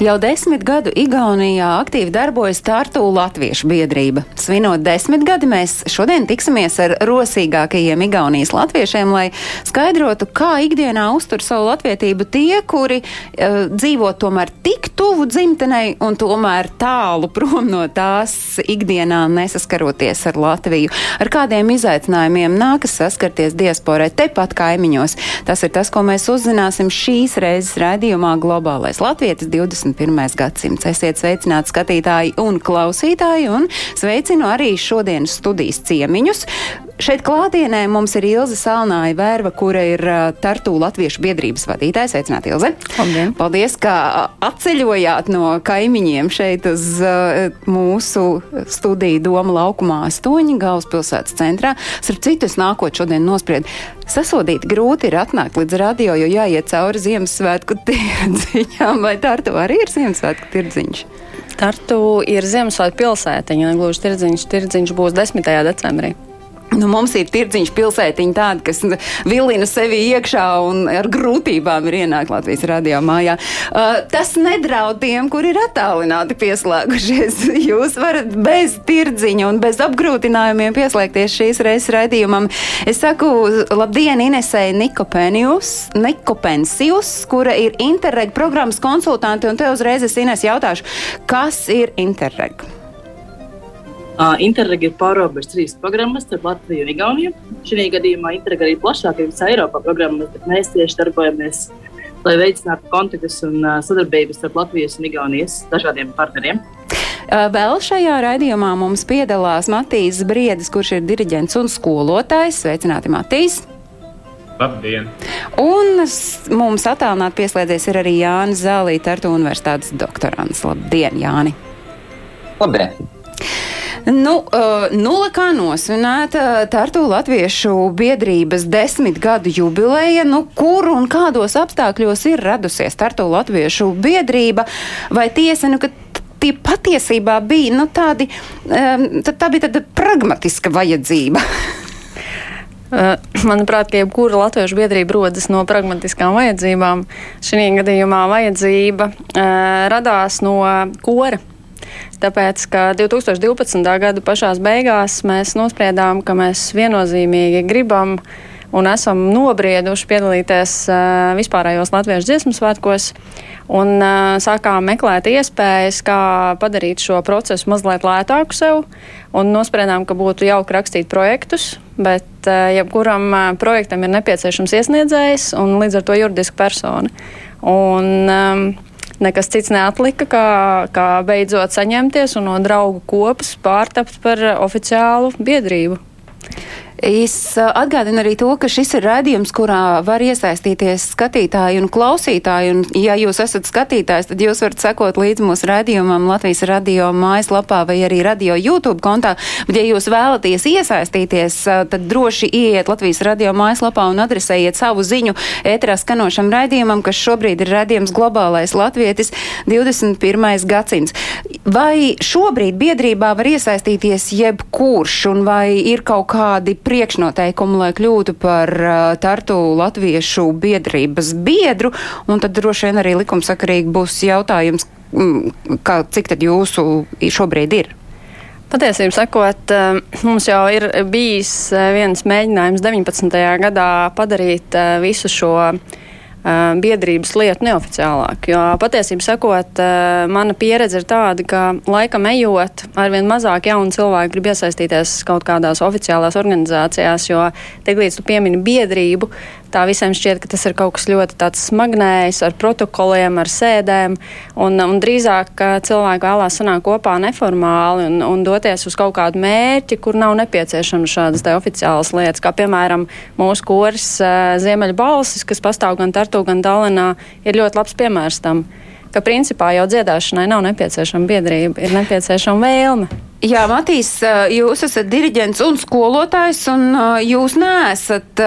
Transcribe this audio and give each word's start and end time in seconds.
Jau 0.00 0.14
desmit 0.16 0.62
gadu 0.64 0.88
Igaunijā 0.96 1.66
aktīvi 1.82 2.08
darbojas 2.14 2.62
Tartu 2.64 3.02
Latviešu 3.12 3.68
biedrība. 3.68 4.22
Svinot 4.40 4.80
desmit 4.80 5.26
gadi, 5.28 5.44
mēs 5.44 5.82
šodien 5.92 6.24
tiksimies 6.24 6.78
ar 6.80 6.94
rosīgākajiem 7.04 8.06
Igaunijas 8.06 8.54
latviešiem, 8.56 9.12
lai 9.12 9.26
skaidrotu, 9.68 10.24
kā 10.24 10.54
ikdienā 10.64 11.10
uztur 11.12 11.44
savu 11.44 11.66
latvietību 11.68 12.24
tie, 12.32 12.62
kuri 12.64 13.02
uh, 13.02 13.66
dzīvo 13.68 14.14
tomēr 14.16 14.48
tik 14.64 14.88
tuvu 14.96 15.26
dzimtenei 15.28 15.98
un 16.00 16.16
tomēr 16.16 16.70
tālu 16.80 17.28
prom 17.28 17.68
no 17.68 17.82
tās 17.92 18.56
ikdienā 18.64 19.26
nesaskaroties 19.36 20.24
ar 20.32 20.40
Latviju. 20.40 20.88
Ar 21.20 21.28
kādiem 21.28 21.74
izaicinājumiem 21.76 22.56
nākas 22.56 22.96
saskarties 23.02 23.52
diasporai 23.52 24.08
tepat 24.08 24.56
kaimiņos. 24.56 25.18
Tas 25.44 25.60
ir 25.68 25.76
tas, 25.76 25.92
ko 25.92 26.06
mēs 26.08 26.24
uzzināsim 26.32 26.88
šīs 26.88 27.36
reizes 27.44 27.76
raidījumā 27.84 28.32
Globālais 28.40 29.04
Latvietis 29.04 29.52
20. 29.52 29.89
21. 29.94 30.36
gadsimts. 30.36 30.86
Esiet 30.86 31.20
sveicināti 31.20 31.72
skatītāji 31.72 32.36
un 32.40 32.60
klausītāji, 32.62 33.50
un 33.52 33.68
sveicinu 33.98 34.48
arī 34.50 34.74
šodienas 34.78 35.38
studijas 35.40 35.82
ciemiņus. 35.88 36.46
Šeit 37.00 37.22
klātienē 37.24 37.86
mums 37.88 38.12
ir 38.18 38.26
Ilze 38.28 38.58
Salnāja 38.60 39.14
Vērva, 39.16 39.54
kura 39.56 39.80
ir 39.88 40.02
Tartu 40.42 40.74
Latviešu 40.76 41.22
biedrības 41.24 41.64
vadītāja. 41.70 42.10
Sveicināti, 42.12 42.52
Ilze! 42.52 42.74
Labdien. 42.98 43.32
Paldies, 43.38 43.78
ka 43.80 43.94
atceļojāt 44.44 45.30
no 45.32 45.54
kaimiņiem 45.64 46.28
šeit 46.34 46.68
uz 46.68 46.84
mūsu 47.64 48.26
studiju 48.68 49.22
Doma 49.24 49.56
laukumā 49.62 50.02
8, 50.10 50.52
galvaspilsētas 50.60 51.38
centrā. 51.40 51.72
Starp 52.04 52.20
citu, 52.26 52.50
es 52.50 52.60
nākot 52.60 53.00
šodien 53.00 53.24
nospried. 53.24 53.68
Sasodīt 54.10 54.64
grūti 54.66 55.06
ir 55.06 55.16
atnākt 55.22 55.56
līdz 55.56 55.76
radio, 55.78 56.16
jo 56.18 56.28
jāiet 56.28 56.68
cauri 56.68 57.00
Ziemassvētku 57.00 57.78
tirdziņām, 57.88 59.00
vai 59.00 59.16
Tartu 59.22 59.56
arī 59.56 59.79
ir 59.82 59.92
Ziemassvētku 59.92 60.50
tirdziņš? 60.54 61.04
Tartu 61.60 62.00
ir 62.28 62.46
Ziemassvētku 62.48 63.02
pilsētiņa, 63.02 63.76
gluži 63.80 64.06
tirdziņš, 64.06 64.48
tirdziņš 64.54 64.96
būs 64.96 65.16
10. 65.16 65.54
decembrī. 65.68 66.14
Nu, 66.78 66.86
mums 66.90 67.14
ir 67.18 67.26
tirdziņš 67.32 67.70
pilsētiņa 67.74 68.34
tāda, 68.36 68.62
kas 68.68 68.78
vilina 69.26 69.66
sevi 69.66 69.96
iekšā 70.12 70.44
un 70.62 70.84
ar 70.90 71.08
grūtībām 71.10 71.86
ir 71.90 71.94
ienākt 72.04 72.30
Latvijas 72.30 72.62
radio 72.70 73.00
mājā. 73.02 73.34
Uh, 73.70 73.96
tas 74.12 74.36
nedraud 74.38 75.00
tiem, 75.02 75.28
kur 75.32 75.44
ir 75.48 75.58
attālināti 75.66 76.34
pieslēgušies. 76.38 77.34
Jūs 77.70 77.92
varat 78.00 78.30
bez 78.38 78.78
tirdziņa 78.86 79.44
un 79.50 79.56
bez 79.62 79.76
apgrūtinājumiem 79.82 80.72
pieslēgties 80.78 81.36
šīs 81.40 81.62
reizes 81.66 81.90
raidījumam. 81.94 82.44
Es 82.88 82.96
saku 83.02 83.28
labdien 83.74 84.20
Inesei 84.22 84.70
Nikopensijus, 84.76 87.10
kura 87.30 87.54
ir 87.58 87.72
Interreg 87.82 88.30
programmas 88.36 88.78
konsultanti, 88.82 89.50
un 89.50 89.56
te 89.58 89.66
uzreiz 89.74 90.02
es 90.06 90.18
Ines 90.20 90.44
jautāšu, 90.46 90.82
kas 91.30 91.56
ir 91.72 91.88
Interreg? 91.98 92.79
Interreg 94.44 94.82
ir 94.84 94.96
pārobežu 95.00 95.48
trīs 95.54 95.72
programmas 95.80 96.26
starp 96.26 96.44
Latviju 96.44 96.84
un 96.84 96.90
Igauniju. 96.92 97.30
Šajā 97.64 97.86
gadījumā 97.94 98.34
Interreg 98.36 98.64
arī 98.66 98.74
plašāk 98.80 99.22
ir 99.22 99.30
visā 99.30 99.48
Eiropā 99.48 99.80
programmas, 99.80 100.28
bet 100.34 100.48
mēs 100.50 100.68
tieši 100.74 100.98
darbojamies, 100.98 101.62
lai 102.26 102.34
veicinātu 102.36 102.90
kontaktus 102.92 103.38
un 103.46 103.64
sadarbības 103.86 104.42
starp 104.42 104.58
Latvijas 104.60 104.98
un 105.00 105.08
Igaunijas 105.08 105.54
dažādiem 105.70 106.12
partneriem. 106.18 106.60
Vēl 107.30 107.78
šajā 107.86 108.18
raidījumā 108.24 108.74
mums 108.76 109.06
piedalās 109.08 109.70
Matīs 109.72 110.20
Briedis, 110.28 110.68
kurš 110.72 110.98
ir 110.98 111.06
diriģents 111.08 111.56
un 111.60 111.70
skolotājs. 111.72 112.58
Sveicināti, 112.64 113.12
Matīs! 113.12 113.62
Labdien! 114.60 115.06
Un 115.62 116.02
mums 116.60 116.84
attālināti 116.90 117.38
pieslēdzies 117.38 117.88
ir 117.88 118.00
arī 118.02 118.18
Jānis 118.18 118.60
Zālīts, 118.66 119.06
Tartu 119.06 119.32
Universitātes 119.32 119.94
doktorants. 119.96 120.60
Labdien, 120.68 121.16
Jāni! 121.22 121.54
Labdien! 122.60 122.92
Nu, 124.06 124.38
uh, 124.40 124.86
nulle 124.96 125.28
kā 125.34 125.50
nosvinēta 125.52 126.64
Tartu 126.72 127.02
Latviešu 127.10 127.74
biedrības 127.96 128.64
desmit 128.70 129.20
gadu 129.20 129.52
jubileja, 129.52 130.24
nu, 130.24 130.46
kur 130.56 130.88
un 130.88 131.08
kādos 131.10 131.56
apstākļos 131.60 132.24
ir 132.32 132.44
radusies 132.44 132.96
Tartu 132.96 133.28
Latviešu 133.30 133.90
biedrība, 134.00 134.64
vai 135.12 135.28
tiesa, 135.34 135.68
nu, 135.68 135.78
tie 136.40 136.54
patiesībā 136.56 137.36
bija, 137.44 137.76
nu, 137.76 137.86
tādi, 137.92 138.30
tā, 138.66 139.52
bija 139.52 139.68
tāda 139.68 139.84
pragmatiska 139.84 140.72
vajadzība. 140.72 141.44
Uh, 142.90 143.14
Manuprāt, 143.46 143.92
jebkura 143.94 144.40
latviešu 144.40 144.74
biedrība 144.74 145.14
rodas 145.14 145.46
no 145.52 145.60
pragmatiskām 145.68 146.34
vajadzībām. 146.34 147.04
Šī 147.44 147.68
gadījumā 147.76 148.24
vajadzība 148.32 149.12
uh, 149.12 149.44
radās 149.92 150.40
no 150.42 150.56
kora. 151.04 151.38
Tāpēc, 152.20 152.66
ka 152.72 152.84
2012. 152.98 153.82
gada 154.02 154.22
pašās 154.24 154.60
beigās 154.62 155.20
mēs 155.28 155.56
nospriedām, 155.58 156.24
ka 156.24 156.36
mēs 156.38 156.70
viennozīmīgi 156.76 157.64
gribam 157.68 158.18
un 158.70 158.86
esam 158.86 159.22
nobrieduši 159.34 160.06
piedalīties 160.10 160.74
uh, 160.90 161.32
vispārējos 161.38 161.90
latviešu 161.94 162.28
dziesmu 162.28 162.52
svētkos 162.54 163.10
un 163.70 163.96
uh, 163.98 164.36
sākām 164.42 164.86
meklēt 164.90 165.28
iespējas, 165.30 166.00
kā 166.06 166.20
padarīt 166.62 167.02
šo 167.02 167.20
procesu 167.26 167.70
mazliet 167.70 168.06
lētāku 168.06 168.56
sev. 168.56 168.84
Un 169.36 169.52
nospriedām, 169.54 170.06
ka 170.06 170.16
būtu 170.18 170.46
jauki 170.46 170.74
rakstīt 170.74 171.10
projektus, 171.10 171.76
bet 171.98 172.26
uh, 172.50 172.70
jebkuram 172.74 173.30
uh, 173.30 173.48
projektam 173.60 174.06
ir 174.06 174.14
nepieciešams 174.18 174.74
iesniedzējs 174.78 175.50
un 175.58 175.78
līdz 175.82 176.00
ar 176.00 176.06
to 176.06 176.18
juridiska 176.18 176.58
persona. 176.58 177.10
Un, 177.60 178.06
um, 178.30 178.64
Nekas 179.20 179.50
cits 179.52 179.68
neatlika, 179.68 180.24
kā, 180.24 180.44
kā 180.96 181.08
beidzot 181.28 181.74
saņemties 181.76 182.38
un 182.40 182.46
no 182.48 182.54
draugu 182.64 183.02
kopas 183.10 183.52
pārtapt 183.60 184.16
par 184.24 184.40
oficiālu 184.64 185.34
biedrību. 185.36 185.98
Es 187.00 187.56
uh, 187.56 187.70
atgādinu 187.72 188.20
arī 188.20 188.34
to, 188.36 188.50
ka 188.60 188.68
šis 188.68 188.90
ir 188.98 189.06
raidījums, 189.08 189.54
kurā 189.56 190.02
var 190.04 190.20
iesaistīties 190.20 191.06
skatītāji 191.14 191.80
un 191.80 191.88
klausītāji. 191.88 192.72
Un, 192.74 192.82
ja 192.92 193.14
jūs 193.16 193.40
esat 193.40 193.64
skatītājs, 193.64 194.28
tad 194.28 194.42
jūs 194.44 194.60
varat 194.60 194.84
sekot 194.84 195.16
līdzi 195.16 195.46
mūsu 195.48 195.68
raidījumam 195.70 196.28
Latvijas 196.28 196.60
radio 196.68 197.08
mājaslapā 197.16 197.86
vai 197.88 197.96
arī 198.04 198.20
radio 198.26 198.58
YouTube 198.58 199.00
kontā. 199.00 199.32
Bet, 199.64 199.78
ja 199.80 199.84
jūs 199.88 200.10
vēlaties 200.12 200.66
iesaistīties, 200.68 201.56
uh, 201.70 201.86
tad 201.88 202.04
droši 202.10 202.50
ieiet 202.52 202.92
Latvijas 202.92 203.22
radio 203.24 203.54
mājaslapā 203.56 204.04
un 204.12 204.20
adresējiet 204.20 204.76
savu 204.76 205.00
ziņu 205.00 205.32
ētrā 205.72 205.96
skanošam 206.00 206.52
raidījumam, 206.52 207.00
kas 207.06 207.16
šobrīd 207.16 207.64
ir 207.64 207.72
raidījums 207.78 208.12
Globālais 208.12 208.76
Latvietis 208.76 209.32
21. 209.70 210.68
gadsimts. 210.68 211.16
Vai 211.64 212.12
šobrīd 212.20 212.76
biedrībā 212.76 213.32
var 213.40 213.48
iesaistīties 213.54 214.30
jebkurš, 214.36 215.18
un 215.32 215.42
vai 215.48 215.80
ir 215.80 216.04
kaut 216.04 216.28
kādi 216.36 216.76
priekšnoteikumi, 216.90 217.78
lai 217.80 217.92
kļūtu 217.96 218.34
par 218.42 218.74
uh, 218.74 218.98
Tartu 219.22 219.56
Latviešu 219.78 220.50
biedrības 220.60 221.32
biedru, 221.46 221.94
un 222.26 222.42
tad 222.42 222.58
droši 222.58 222.90
vien 222.90 223.00
arī 223.04 223.14
likumsakarīgi 223.22 223.94
būs 223.94 224.18
jautājums, 224.26 224.88
mm, 225.14 225.78
kā, 225.86 226.02
cik 226.10 226.34
tad 226.34 226.44
jūsu 226.44 226.86
šobrīd 227.22 227.78
ir? 227.78 227.94
Patiesībā 228.70 229.10
sakot, 229.10 229.72
mums 230.22 230.44
jau 230.46 230.60
ir 230.70 230.84
bijis 231.10 231.50
viens 231.74 232.22
mēģinājums 232.22 232.84
19. 232.84 233.40
gadā 233.64 233.88
padarīt 234.14 234.76
visu 235.02 235.26
šo 235.26 235.56
biedrības 236.80 237.34
lietu 237.36 237.66
neoficiālāk. 237.66 238.48
Jo 238.52 238.60
patiesībā 238.80 239.24
sakot, 239.24 239.82
mana 240.32 240.56
pieredze 240.56 241.02
ir 241.02 241.06
tāda, 241.08 241.44
ka 241.44 241.62
laikam 241.90 242.28
ejot, 242.30 242.86
arvien 243.00 243.28
mazāk 243.28 243.68
jaunu 243.68 243.92
cilvēku 243.94 244.34
grib 244.36 244.50
iesaistīties 244.52 245.18
kaut 245.28 245.44
kādās 245.48 245.82
oficiālās 245.84 246.38
organizācijās, 246.40 247.28
jo 247.28 247.44
tiklīdz 247.88 248.20
tu 248.20 248.26
piemini 248.26 248.60
biedrību, 248.64 249.28
tā 249.72 249.84
visiem 249.88 250.14
šķiet, 250.16 250.40
ka 250.42 250.50
tas 250.52 250.66
ir 250.68 250.74
kaut 250.78 250.96
kas 250.96 251.06
ļoti 251.10 251.50
smagnējs 251.60 252.42
ar 252.46 252.56
protokoliem, 252.58 253.38
ar 253.40 253.50
sēdēm, 253.50 254.16
un, 254.60 254.80
un 254.82 255.00
drīzāk 255.02 255.62
cilvēki 255.86 256.26
vēlās 256.26 256.58
sanākt 256.60 256.86
kopā 256.86 257.16
neformāli 257.22 258.08
un, 258.10 258.20
un 258.26 258.44
doties 258.46 258.86
uz 258.90 258.98
kaut 258.98 259.14
kādu 259.18 259.40
mērķi, 259.42 260.00
kur 260.02 260.18
nav 260.18 260.36
nepieciešams 260.42 261.16
šādas 261.16 261.46
oficiālas 261.54 262.12
lietas, 262.16 262.42
kā 262.44 262.52
piemēram 262.56 263.06
mūsu 263.40 263.66
kurs 263.68 264.12
uh, 264.22 264.56
Ziemeļbalsis, 264.62 265.46
kas 265.48 265.62
pastāv 265.64 265.98
gan 266.00 266.14
Tartu, 266.14 266.44
gan 266.46 266.62
Dalinā, 266.64 267.12
ir 267.44 267.58
ļoti 267.60 267.80
labs 267.80 267.98
piemērs 267.98 268.42
tam. 268.44 268.66
Ka 269.14 269.22
principā 269.24 269.72
jau 269.76 269.88
dziedāšanai 269.90 270.46
nav 270.50 270.62
nepieciešama 270.68 271.28
biedrība, 271.30 271.82
ir 271.82 271.96
nepieciešama 271.96 272.66
vēlme. 272.66 273.10
Jā, 273.40 273.62
Matīs, 273.70 274.18
jūs 274.52 274.82
esat 274.84 275.06
diriģents 275.08 275.62
un 275.64 275.78
skolotājs, 275.80 276.58
un 276.68 276.82
jūs 277.24 277.54
neesat 277.56 278.42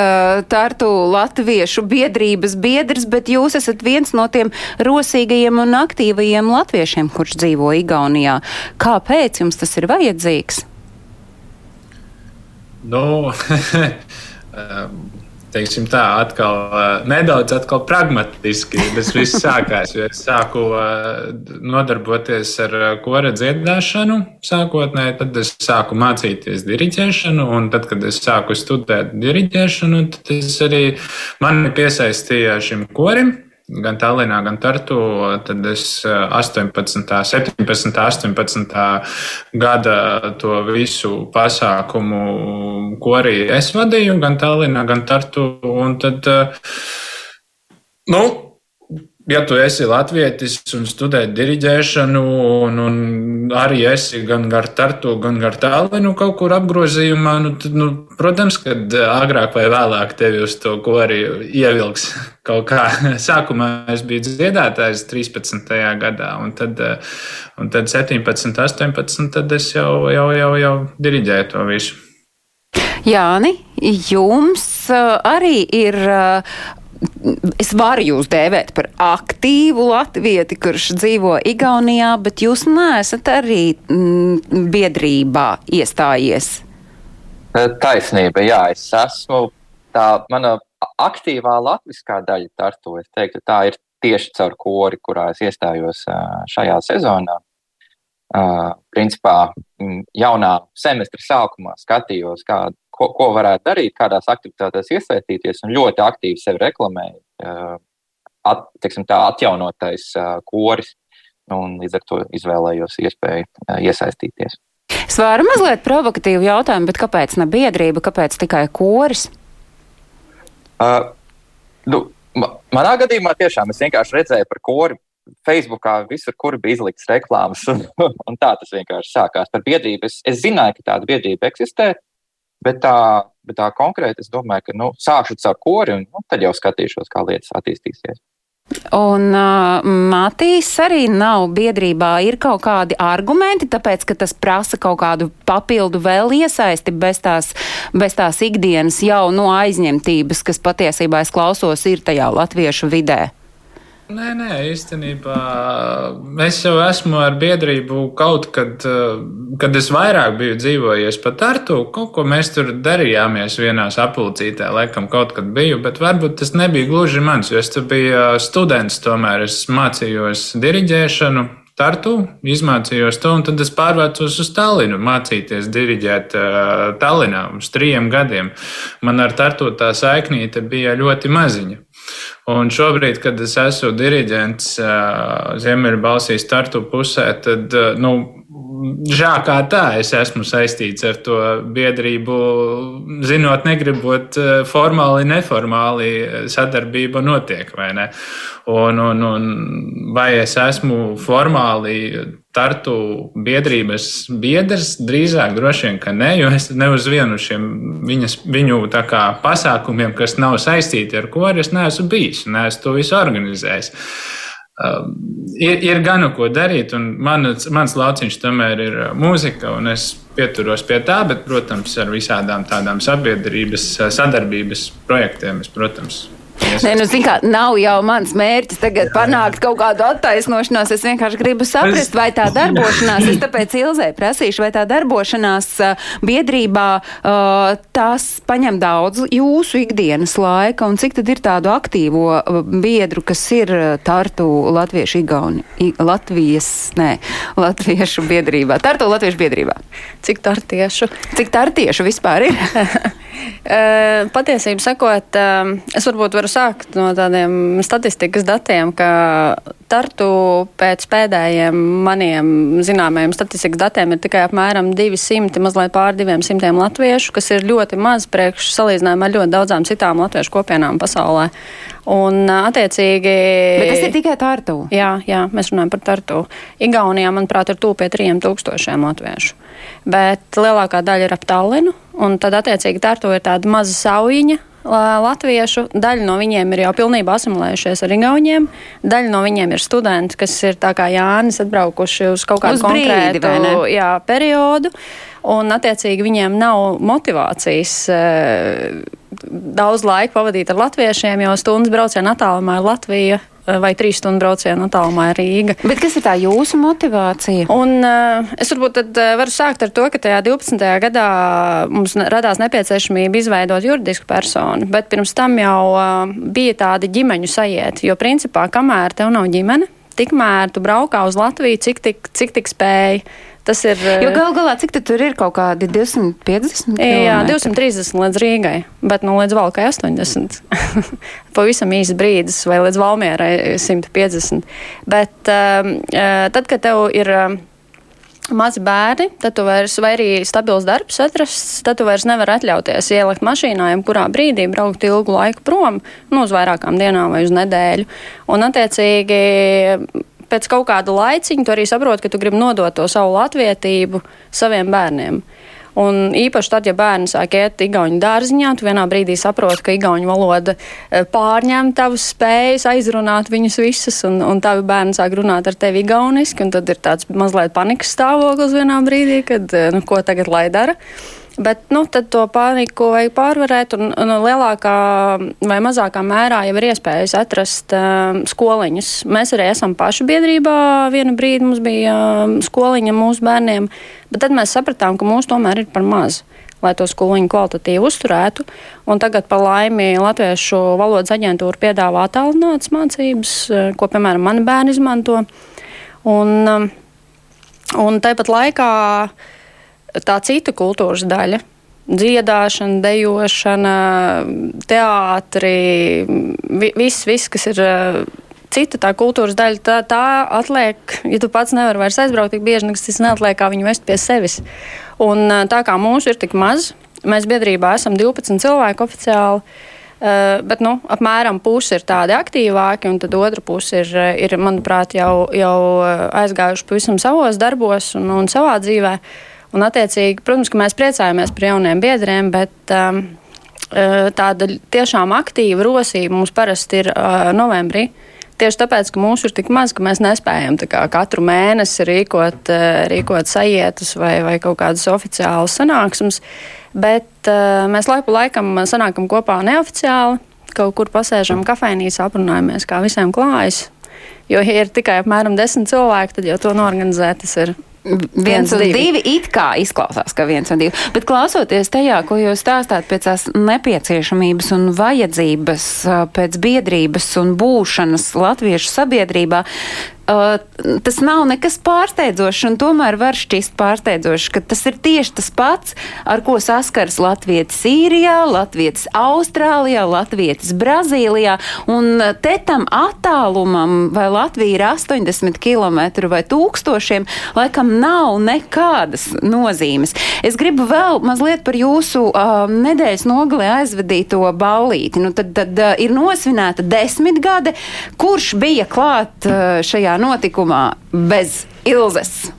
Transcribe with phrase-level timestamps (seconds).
[0.51, 7.39] Tartu latviešu biedrības biedrs, bet jūs esat viens no tiem rosīgajiem un aktīvajiem latviešiem, kurš
[7.41, 8.37] dzīvo Igaunijā.
[8.77, 10.61] Kāpēc jums tas ir vajadzīgs?
[12.93, 13.31] Nu,
[15.53, 19.93] teiksim tā, atkal nedaudz atkal pragmatiski tas viss sākās.
[20.07, 20.65] Es sāku
[21.61, 28.57] nodarboties ar kora dziedāšanu sākotnēji, tad es sāku mācīties diriģēšanu, un tad, kad es sāku
[28.57, 30.83] studēt diriģēšanu, tad es arī
[31.43, 33.33] mani piesaistīju šim korim
[33.67, 34.99] gan Tallinā, gan Tartu.
[35.45, 36.73] Tad es 18,
[37.23, 39.01] 17, 18
[39.53, 39.97] gada
[40.39, 45.47] to visu pasākumu, ko arī es vadīju, gan Tallinā, gan Tartu.
[45.63, 46.27] Un tad,
[48.11, 48.23] nu,
[49.27, 52.21] ja tu esi latvietis un studē diriģēšanu,
[52.65, 52.97] un, un
[53.55, 57.89] arī esi gan gar Tartu, gan gar Tallinu kaut kur apgrozījumā, nu, tad, nu,
[58.19, 58.75] protams, ka
[59.13, 62.09] agrāk vai vēlāk tevi uz to ko arī ievilks
[62.45, 62.87] kaut kā.
[63.27, 65.71] Sākumā es biju dziedātājs 13.
[66.01, 66.79] gadā, un tad,
[67.59, 72.01] un tad 17, 18, tad es jau, jau, jau, jau diriģēju to visu.
[73.03, 75.97] Jāni, jums arī ir
[77.61, 84.67] es varu jūs dēvēt par aktīvu latvieti, kurš dzīvo Igaunijā, bet jūs neesat arī mm,
[84.73, 85.47] biedrībā
[85.79, 86.51] iestājies.
[87.53, 89.45] E, taisnība, jā, es esmu
[89.93, 90.57] tā mana
[90.99, 92.99] aktīvā latviskā daļa tartu.
[93.15, 96.19] Teiktu, tā ir tieši caur kori, kurā es iestājos e,
[96.55, 97.39] šajā sezonā.
[98.33, 99.51] Uh, principā
[100.17, 102.63] jaunā semestra sākumā skatījos, kā,
[103.03, 107.19] ko, ko varētu darīt, kādās aktivitātēs iesaistīties, un ļoti aktīvi sevi reklamēju.
[108.43, 110.09] At, teiksim, tā atjaunotais
[110.47, 110.93] koris,
[111.51, 113.47] un līdz ar to izvēlējos iespēju
[113.83, 114.59] iesaistīties.
[115.03, 119.27] Es varu mazliet provokatīvu jautājumu, bet kāpēc ne biedrība, kāpēc tikai koris?
[120.81, 121.11] Uh,
[121.89, 122.05] nu,
[122.73, 124.97] manā gadījumā tiešām es vienkārši redzēju par kori
[125.47, 127.83] Facebookā visur, kur bija izliktas reklāmas, un,
[128.27, 130.09] un tā tas vienkārši sākās par biedrību.
[130.09, 131.93] Es, es zināju, ka tāda biedrība eksistē,
[132.63, 132.97] Bet tā,
[133.43, 137.11] bet tā konkrēti es domāju, ka nu, sākšu ar kori un nu, tad jau skatīšos,
[137.11, 138.21] kā lietas attīstīsies.
[138.95, 142.13] Un uh, Matīs arī nav biedrībā.
[142.23, 147.51] Ir kaut kādi argumenti, tāpēc, ka tas prasa kaut kādu papildu vēl iesaisti bez tās,
[147.91, 153.33] bez tās ikdienas jau no aizņemtības, kas patiesībā es klausos ir tajā latviešu vidē.
[154.13, 155.35] Nē, nē, īstenībā
[156.45, 158.83] es jau esmu ar biedrību kaut kad,
[159.61, 161.79] kad es vairāk biju dzīvojies pat Tartu.
[161.95, 166.91] Kaut ko mēs tur darījāmies vienā sapulcītē, laikam kaut kad biju, bet varbūt tas nebija
[166.91, 171.49] gluži mans, jo es tur biju students, tomēr es mācījos diriģēšanu.
[171.73, 172.11] Tartu,
[172.45, 178.51] izmācījos to, un tad es pārvācos uz Tallinu, mācīties diriģēt uh, Tallinā uz trim gadiem.
[179.01, 181.79] Man ar Tartu tā saiknīte bija ļoti maziņa.
[182.51, 184.73] Un šobrīd, kad es esmu diriģents
[185.63, 187.71] Ziemeļbalsīs startu pusē, tad,
[188.03, 188.11] nu,
[189.13, 191.39] žā kā tā, es esmu saistīts ar to
[191.75, 192.37] biedrību,
[193.27, 194.37] zinot, negribot
[194.69, 196.11] formāli, neformāli
[196.51, 198.09] sadarbība notiek, vai ne?
[198.71, 201.97] Un, un, un vai es esmu formāli
[202.53, 202.95] tartu
[203.33, 207.65] biedrības biedrs, drīzāk droši vien, ka nē, jo es ne uz vienu šiem
[208.07, 213.17] viņas, viņu kā, pasākumiem, kas nav saistīti ar ko, es neesmu bijis, neesmu to visu
[213.17, 213.91] organizējis.
[214.73, 215.11] Um,
[215.53, 220.81] ir, ir gana ko darīt, un mans, mans lauciņš tomēr ir mūzika, un es pieturos
[220.87, 226.23] pie tā, bet, protams, ar visādām tādām sabiedrības sadarbības projektiem, es, protams,
[226.83, 230.91] Nē, nu, zin kā, nav jau mans mērķis tagad panākt kaut kādu attaisnošanos.
[230.95, 235.69] Es vienkārši gribu saprast, vai tā darbošanās, es tāpēc Ilzē prasīšu, vai tā darbošanās
[236.25, 242.41] biedrībā uh, tās paņem daudz jūsu ikdienas laika, un cik tad ir tādu aktīvo
[242.83, 245.63] biedru, kas ir Tartu Latviešu Igauni,
[246.01, 247.15] Latvijas, nē,
[247.59, 249.77] Latviešu biedrībā, Tartu Latviešu biedrībā.
[250.23, 251.11] Cik tartiešu?
[251.37, 252.57] Cik tartiešu vispār ir?
[254.33, 255.37] Patiesību sakot,
[255.95, 259.09] es varbūt varu sākt no tādiem statistikas datiem, ka
[259.93, 260.27] Tartu
[260.79, 261.75] pēc pēdējiem
[262.05, 262.47] maniem
[262.85, 268.25] zināmajiem statistikas datiem ir tikai apmēram 200, mazliet pār 200 latviešu, kas ir ļoti maz
[268.25, 271.51] priekš salīdzinājumā ar ļoti daudzām citām latviešu kopienām pasaulē.
[272.11, 273.33] Un, attiecīgi.
[273.79, 274.75] Bet tas ir tikai Tartu.
[274.91, 276.41] Jā, jā, mēs runājam par Tartu.
[276.83, 279.55] Igaunijā, manuprāt, ir tūp pie 3000 latviešu.
[280.03, 285.19] Bet lielākā daļa ir ap Tallinu, un tad, attiecīgi, Tartu ir tāda maza saujiņa la-
[285.23, 288.67] latviešu, daļa no viņiem ir jau pilnībā asimilējušies ar igauņiem,
[289.03, 292.83] daļa no viņiem ir studenti, kas ir tā kā Jānis atbraukuši uz kaut kādu Uz
[292.83, 294.91] brīdi, konkrētu jā, periodu.
[295.43, 299.03] Un, attiecīgi, viņiem nav motivācijas eh,
[299.41, 304.43] daudz laika pavadīt ar latviešiem, jo stundas brauciena attālumā ir Latvija eh, vai trīs stundu
[304.43, 305.77] brauciena attālumā ir Rīga.
[305.83, 307.69] Bet kas ir tā jūsu motivācija?
[307.73, 310.85] Un, uh, es varbūt tad, uh, varu sākt ar to, ka tajā 12.
[311.07, 311.25] gadā
[311.91, 318.07] mums radās nepieciešamība izveidot juridisku personu, bet pirms tam jau uh, bija tāda ģimeņu sajieta.
[318.07, 322.69] Jo, principā, kamēr tev nav ģimene, tikmēr tu braukā uz Latviju, cik tik, cik tik
[322.71, 323.23] spēj.
[323.63, 323.99] Tas ir.
[324.19, 326.97] Jo gal galā, cik tur ir kaut kādi 250?
[326.99, 327.71] Jā, kilometri?
[327.71, 330.59] 230 līdz Rīgai, bet nu, līdz Valkai 80.
[331.55, 334.67] Pavisam īsts brīdis, vai līdz Valmierai 150.
[335.07, 337.31] Bet um, tad, kad tev ir.
[337.43, 337.61] Um,
[338.51, 343.07] Mazi bērni, tad tu vairs, vai arī stabils darbs atrasts, tad tu vairs nevari atļauties
[343.15, 348.03] ielikt mašīnā, jebkurā brīdī braukt ilgu laiku prom, nu, uz vairākām dienām vai uz nedēļu.
[348.51, 349.39] Un, attiecīgi,
[350.53, 354.21] pēc kaut kāda laiciņa tu arī saproti, ka tu gribi nodot to savu latvietību
[354.53, 355.41] saviem bērniem.
[355.93, 360.25] Un īpaši tad, ja bērni sāk iet igauņu dārziņā, tu vienā brīdī saproti, ka igauņu
[360.25, 365.77] valoda eh, pārņem tavas spējas aizrunāt viņus visus, un, un tavi bērni sāk runāt ar
[365.77, 370.23] tevi igauniski, un tad ir tāds mazliet panikas stāvoklis vienā brīdī, kad, eh, nu, ko
[370.25, 370.97] tagad lai dara.
[371.57, 374.93] Bet nu, to paniku vajag pārvarēt, un, un lielākā
[375.61, 379.11] vai mazākā mērā jau ir iespējas atrast uh, skoliņus.
[379.29, 380.73] Mēs arī esam paši biedrībā.
[381.13, 382.15] Vienu brīdi mums bija
[382.47, 383.91] uh, skoliņa mūsu bērniem,
[384.33, 386.41] bet tad mēs sapratām, ka mūsu tomēr ir par maz.
[386.83, 388.65] Lai to skoliņu kvalitatīvi uzturētu.
[389.05, 394.97] Un tagad, par laimi, Latviešu valodas aģentūra piedāvā tālinātas mācības, eh, ko, piemēram, mani bērni
[394.97, 395.45] izmanto.
[396.27, 396.89] Un, um,
[398.03, 398.89] un tāpat laikā
[400.21, 401.61] tā cita kultūras daļa.
[402.03, 403.93] Dziedāšana, dejošana,
[404.89, 408.17] teātris, vi, viss, viss, kas ir eh,
[408.75, 410.25] cita tā kultūras daļa, tā, tā
[410.59, 414.03] atliek, ja tu pats nevari vairs aizbraukt tik bieži, nekas tas neatliek, kā viņu vest
[414.03, 414.59] pie sevis.
[415.23, 416.91] Un eh, tā kā mūsu ir tik maz,
[417.23, 419.63] mēs biedrībā esam 12 cilvēki oficiāli.
[420.23, 425.17] Uh, bet nu, apmēram pusi ir tādi aktīvāki, un otra puse ir, eh, ir manuprāt,
[425.17, 429.17] jau, jau eh, aizgājuši pavisam savos darbos un, un savā dzīvē.
[429.73, 433.23] Un, attiecīgi, protams, ka mēs priecājamies par jauniem biedriem, bet um,
[434.37, 438.07] tāda tiešām aktīva rosība mums parasti ir uh, novembrī.
[438.61, 442.85] Tieši tāpēc, ka mūsu ir tik maz, ka mēs nespējam kā, katru mēnesi rīkot, uh,
[443.09, 446.37] rīkot sajietas vai, vai kaut kādas oficiālas sanāksmes.
[446.93, 450.37] Bet uh, mēs laiku laikam sanākam kopā neoficiāli,
[450.77, 453.87] kaut kur pasēžam kafejnīcā, aprunājamies, kā visiem klājas.
[454.51, 457.73] Jo, ja ir tikai apmēram desmit cilvēki, tad jau to norganizēt tas ir
[458.03, 458.93] Viens un divi.
[458.93, 460.91] divi it kā izklausās, ka viens un divi.
[461.15, 465.85] Bet klausoties tajā, ko jūs stāstāt pēc tās nepieciešamības un vajadzības
[466.35, 469.63] pēc biedrības un būšanas latviešu sabiedrībā,
[470.23, 470.55] Uh,
[471.03, 475.97] tas nav nekas pārsteidzošs, un tomēr var šķist pārsteidzošs, ka tas ir tieši tas pats,
[476.23, 481.57] ar ko saskars Latvijas Sīrijā, Latvijas Austrālijā, Latvijas Brazīlijā,
[481.91, 485.99] un te tam attālumam, vai Latvija ir 80 km
[486.31, 487.27] vai tūkstošiem,
[487.59, 490.15] laikam nav nekādas nozīmes.
[490.39, 495.19] Es gribu vēl mazliet par jūsu uh, nedēļas nogalē aizvedīto ballīti.
[495.19, 497.75] Nu, tad, tad uh, ir nosvinēta desmitgade,
[498.15, 502.51] kurš bija klāt uh, šajā notikumā bez Ilzes.